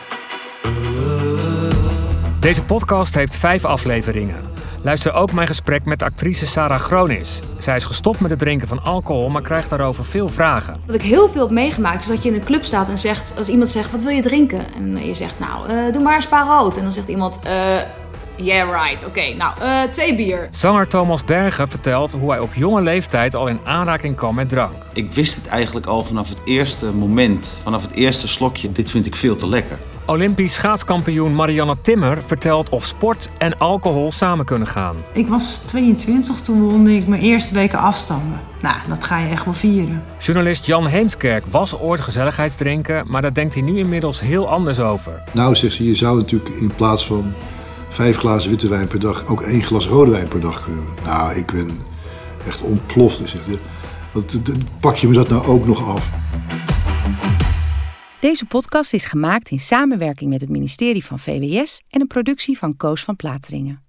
Deze 2.39 2.63
podcast 2.63 3.15
heeft 3.15 3.35
vijf 3.35 3.65
afleveringen. 3.65 4.35
Luister 4.83 5.13
ook 5.13 5.31
mijn 5.31 5.47
gesprek 5.47 5.85
met 5.85 6.03
actrice 6.03 6.45
Sarah 6.45 6.79
Gronis. 6.79 7.41
Zij 7.57 7.75
is 7.75 7.85
gestopt 7.85 8.19
met 8.19 8.29
het 8.29 8.39
drinken 8.39 8.67
van 8.67 8.83
alcohol, 8.83 9.29
maar 9.29 9.41
krijgt 9.41 9.69
daarover 9.69 10.05
veel 10.05 10.29
vragen. 10.29 10.81
Wat 10.85 10.95
ik 10.95 11.01
heel 11.01 11.29
veel 11.29 11.41
heb 11.41 11.51
meegemaakt 11.51 12.01
is 12.01 12.07
dat 12.07 12.23
je 12.23 12.29
in 12.29 12.35
een 12.35 12.43
club 12.43 12.65
staat 12.65 12.89
en 12.89 12.97
zegt, 12.97 13.37
als 13.37 13.49
iemand 13.49 13.69
zegt, 13.69 13.91
wat 13.91 14.01
wil 14.01 14.11
je 14.11 14.21
drinken? 14.21 14.73
En 14.75 15.05
je 15.05 15.13
zegt, 15.13 15.39
nou, 15.39 15.67
eh, 15.67 15.93
doe 15.93 16.01
maar 16.01 16.15
een 16.15 16.21
spa 16.21 16.43
rood. 16.43 16.77
En 16.77 16.83
dan 16.83 16.91
zegt 16.91 17.07
iemand, 17.07 17.39
eh, 17.43 17.77
yeah 18.35 18.83
right, 18.83 19.05
oké, 19.05 19.33
nou, 19.33 19.53
eh, 19.61 19.81
twee 19.91 20.15
bier. 20.15 20.47
Zanger 20.51 20.87
Thomas 20.87 21.23
Bergen 21.23 21.67
vertelt 21.67 22.13
hoe 22.13 22.29
hij 22.29 22.39
op 22.39 22.53
jonge 22.53 22.81
leeftijd 22.81 23.35
al 23.35 23.47
in 23.47 23.59
aanraking 23.63 24.15
kwam 24.15 24.35
met 24.35 24.49
drank. 24.49 24.73
Ik 24.93 25.11
wist 25.11 25.35
het 25.35 25.47
eigenlijk 25.47 25.85
al 25.85 26.03
vanaf 26.03 26.29
het 26.29 26.41
eerste 26.45 26.85
moment, 26.85 27.59
vanaf 27.63 27.81
het 27.81 27.91
eerste 27.91 28.27
slokje. 28.27 28.71
Dit 28.71 28.91
vind 28.91 29.05
ik 29.05 29.15
veel 29.15 29.35
te 29.35 29.47
lekker. 29.47 29.77
Olympisch 30.05 30.53
schaatskampioen 30.53 31.35
Marianne 31.35 31.75
Timmer 31.81 32.17
vertelt 32.25 32.69
of 32.69 32.85
sport 32.85 33.29
en 33.37 33.57
alcohol 33.57 34.11
samen 34.11 34.45
kunnen 34.45 34.67
gaan. 34.67 34.95
Ik 35.13 35.27
was 35.27 35.57
22, 35.57 36.41
toen 36.41 36.61
won 36.69 36.87
ik 36.87 37.07
mijn 37.07 37.21
eerste 37.21 37.53
weken 37.53 37.79
afstanden. 37.79 38.39
Nou, 38.61 38.75
dat 38.89 39.03
ga 39.03 39.19
je 39.19 39.29
echt 39.29 39.45
wel 39.45 39.53
vieren. 39.53 40.03
Journalist 40.19 40.65
Jan 40.65 40.85
Heemskerk 40.87 41.43
was 41.49 41.79
ooit 41.79 42.01
gezelligheidsdrinken, 42.01 43.03
maar 43.07 43.21
daar 43.21 43.33
denkt 43.33 43.53
hij 43.53 43.63
nu 43.63 43.77
inmiddels 43.77 44.21
heel 44.21 44.49
anders 44.49 44.79
over. 44.79 45.23
Nou, 45.31 45.55
zegt 45.55 45.73
ze, 45.73 45.85
je 45.85 45.95
zou 45.95 46.17
natuurlijk 46.17 46.55
in 46.55 46.71
plaats 46.75 47.05
van 47.05 47.33
vijf 47.89 48.17
glazen 48.17 48.49
witte 48.49 48.67
wijn 48.69 48.87
per 48.87 48.99
dag 48.99 49.25
ook 49.27 49.41
één 49.41 49.63
glas 49.63 49.87
rode 49.87 50.11
wijn 50.11 50.27
per 50.27 50.41
dag 50.41 50.63
kunnen. 50.63 50.83
Nou, 51.05 51.33
ik 51.35 51.51
ben 51.51 51.79
echt 52.47 52.61
ontploft. 52.61 53.17
Zegt 53.25 53.45
hij. 53.45 53.59
Wat, 54.11 54.27
d- 54.29 54.79
pak 54.79 54.95
je 54.95 55.07
me 55.07 55.13
dat 55.13 55.29
nou 55.29 55.45
ook 55.47 55.65
nog 55.67 55.87
af? 55.87 56.11
Deze 58.23 58.45
podcast 58.45 58.93
is 58.93 59.05
gemaakt 59.05 59.49
in 59.49 59.59
samenwerking 59.59 60.29
met 60.29 60.41
het 60.41 60.49
ministerie 60.49 61.05
van 61.05 61.19
VWS 61.19 61.81
en 61.89 62.01
een 62.01 62.07
productie 62.07 62.57
van 62.57 62.75
Koos 62.75 63.03
van 63.03 63.15
Plateringen. 63.15 63.83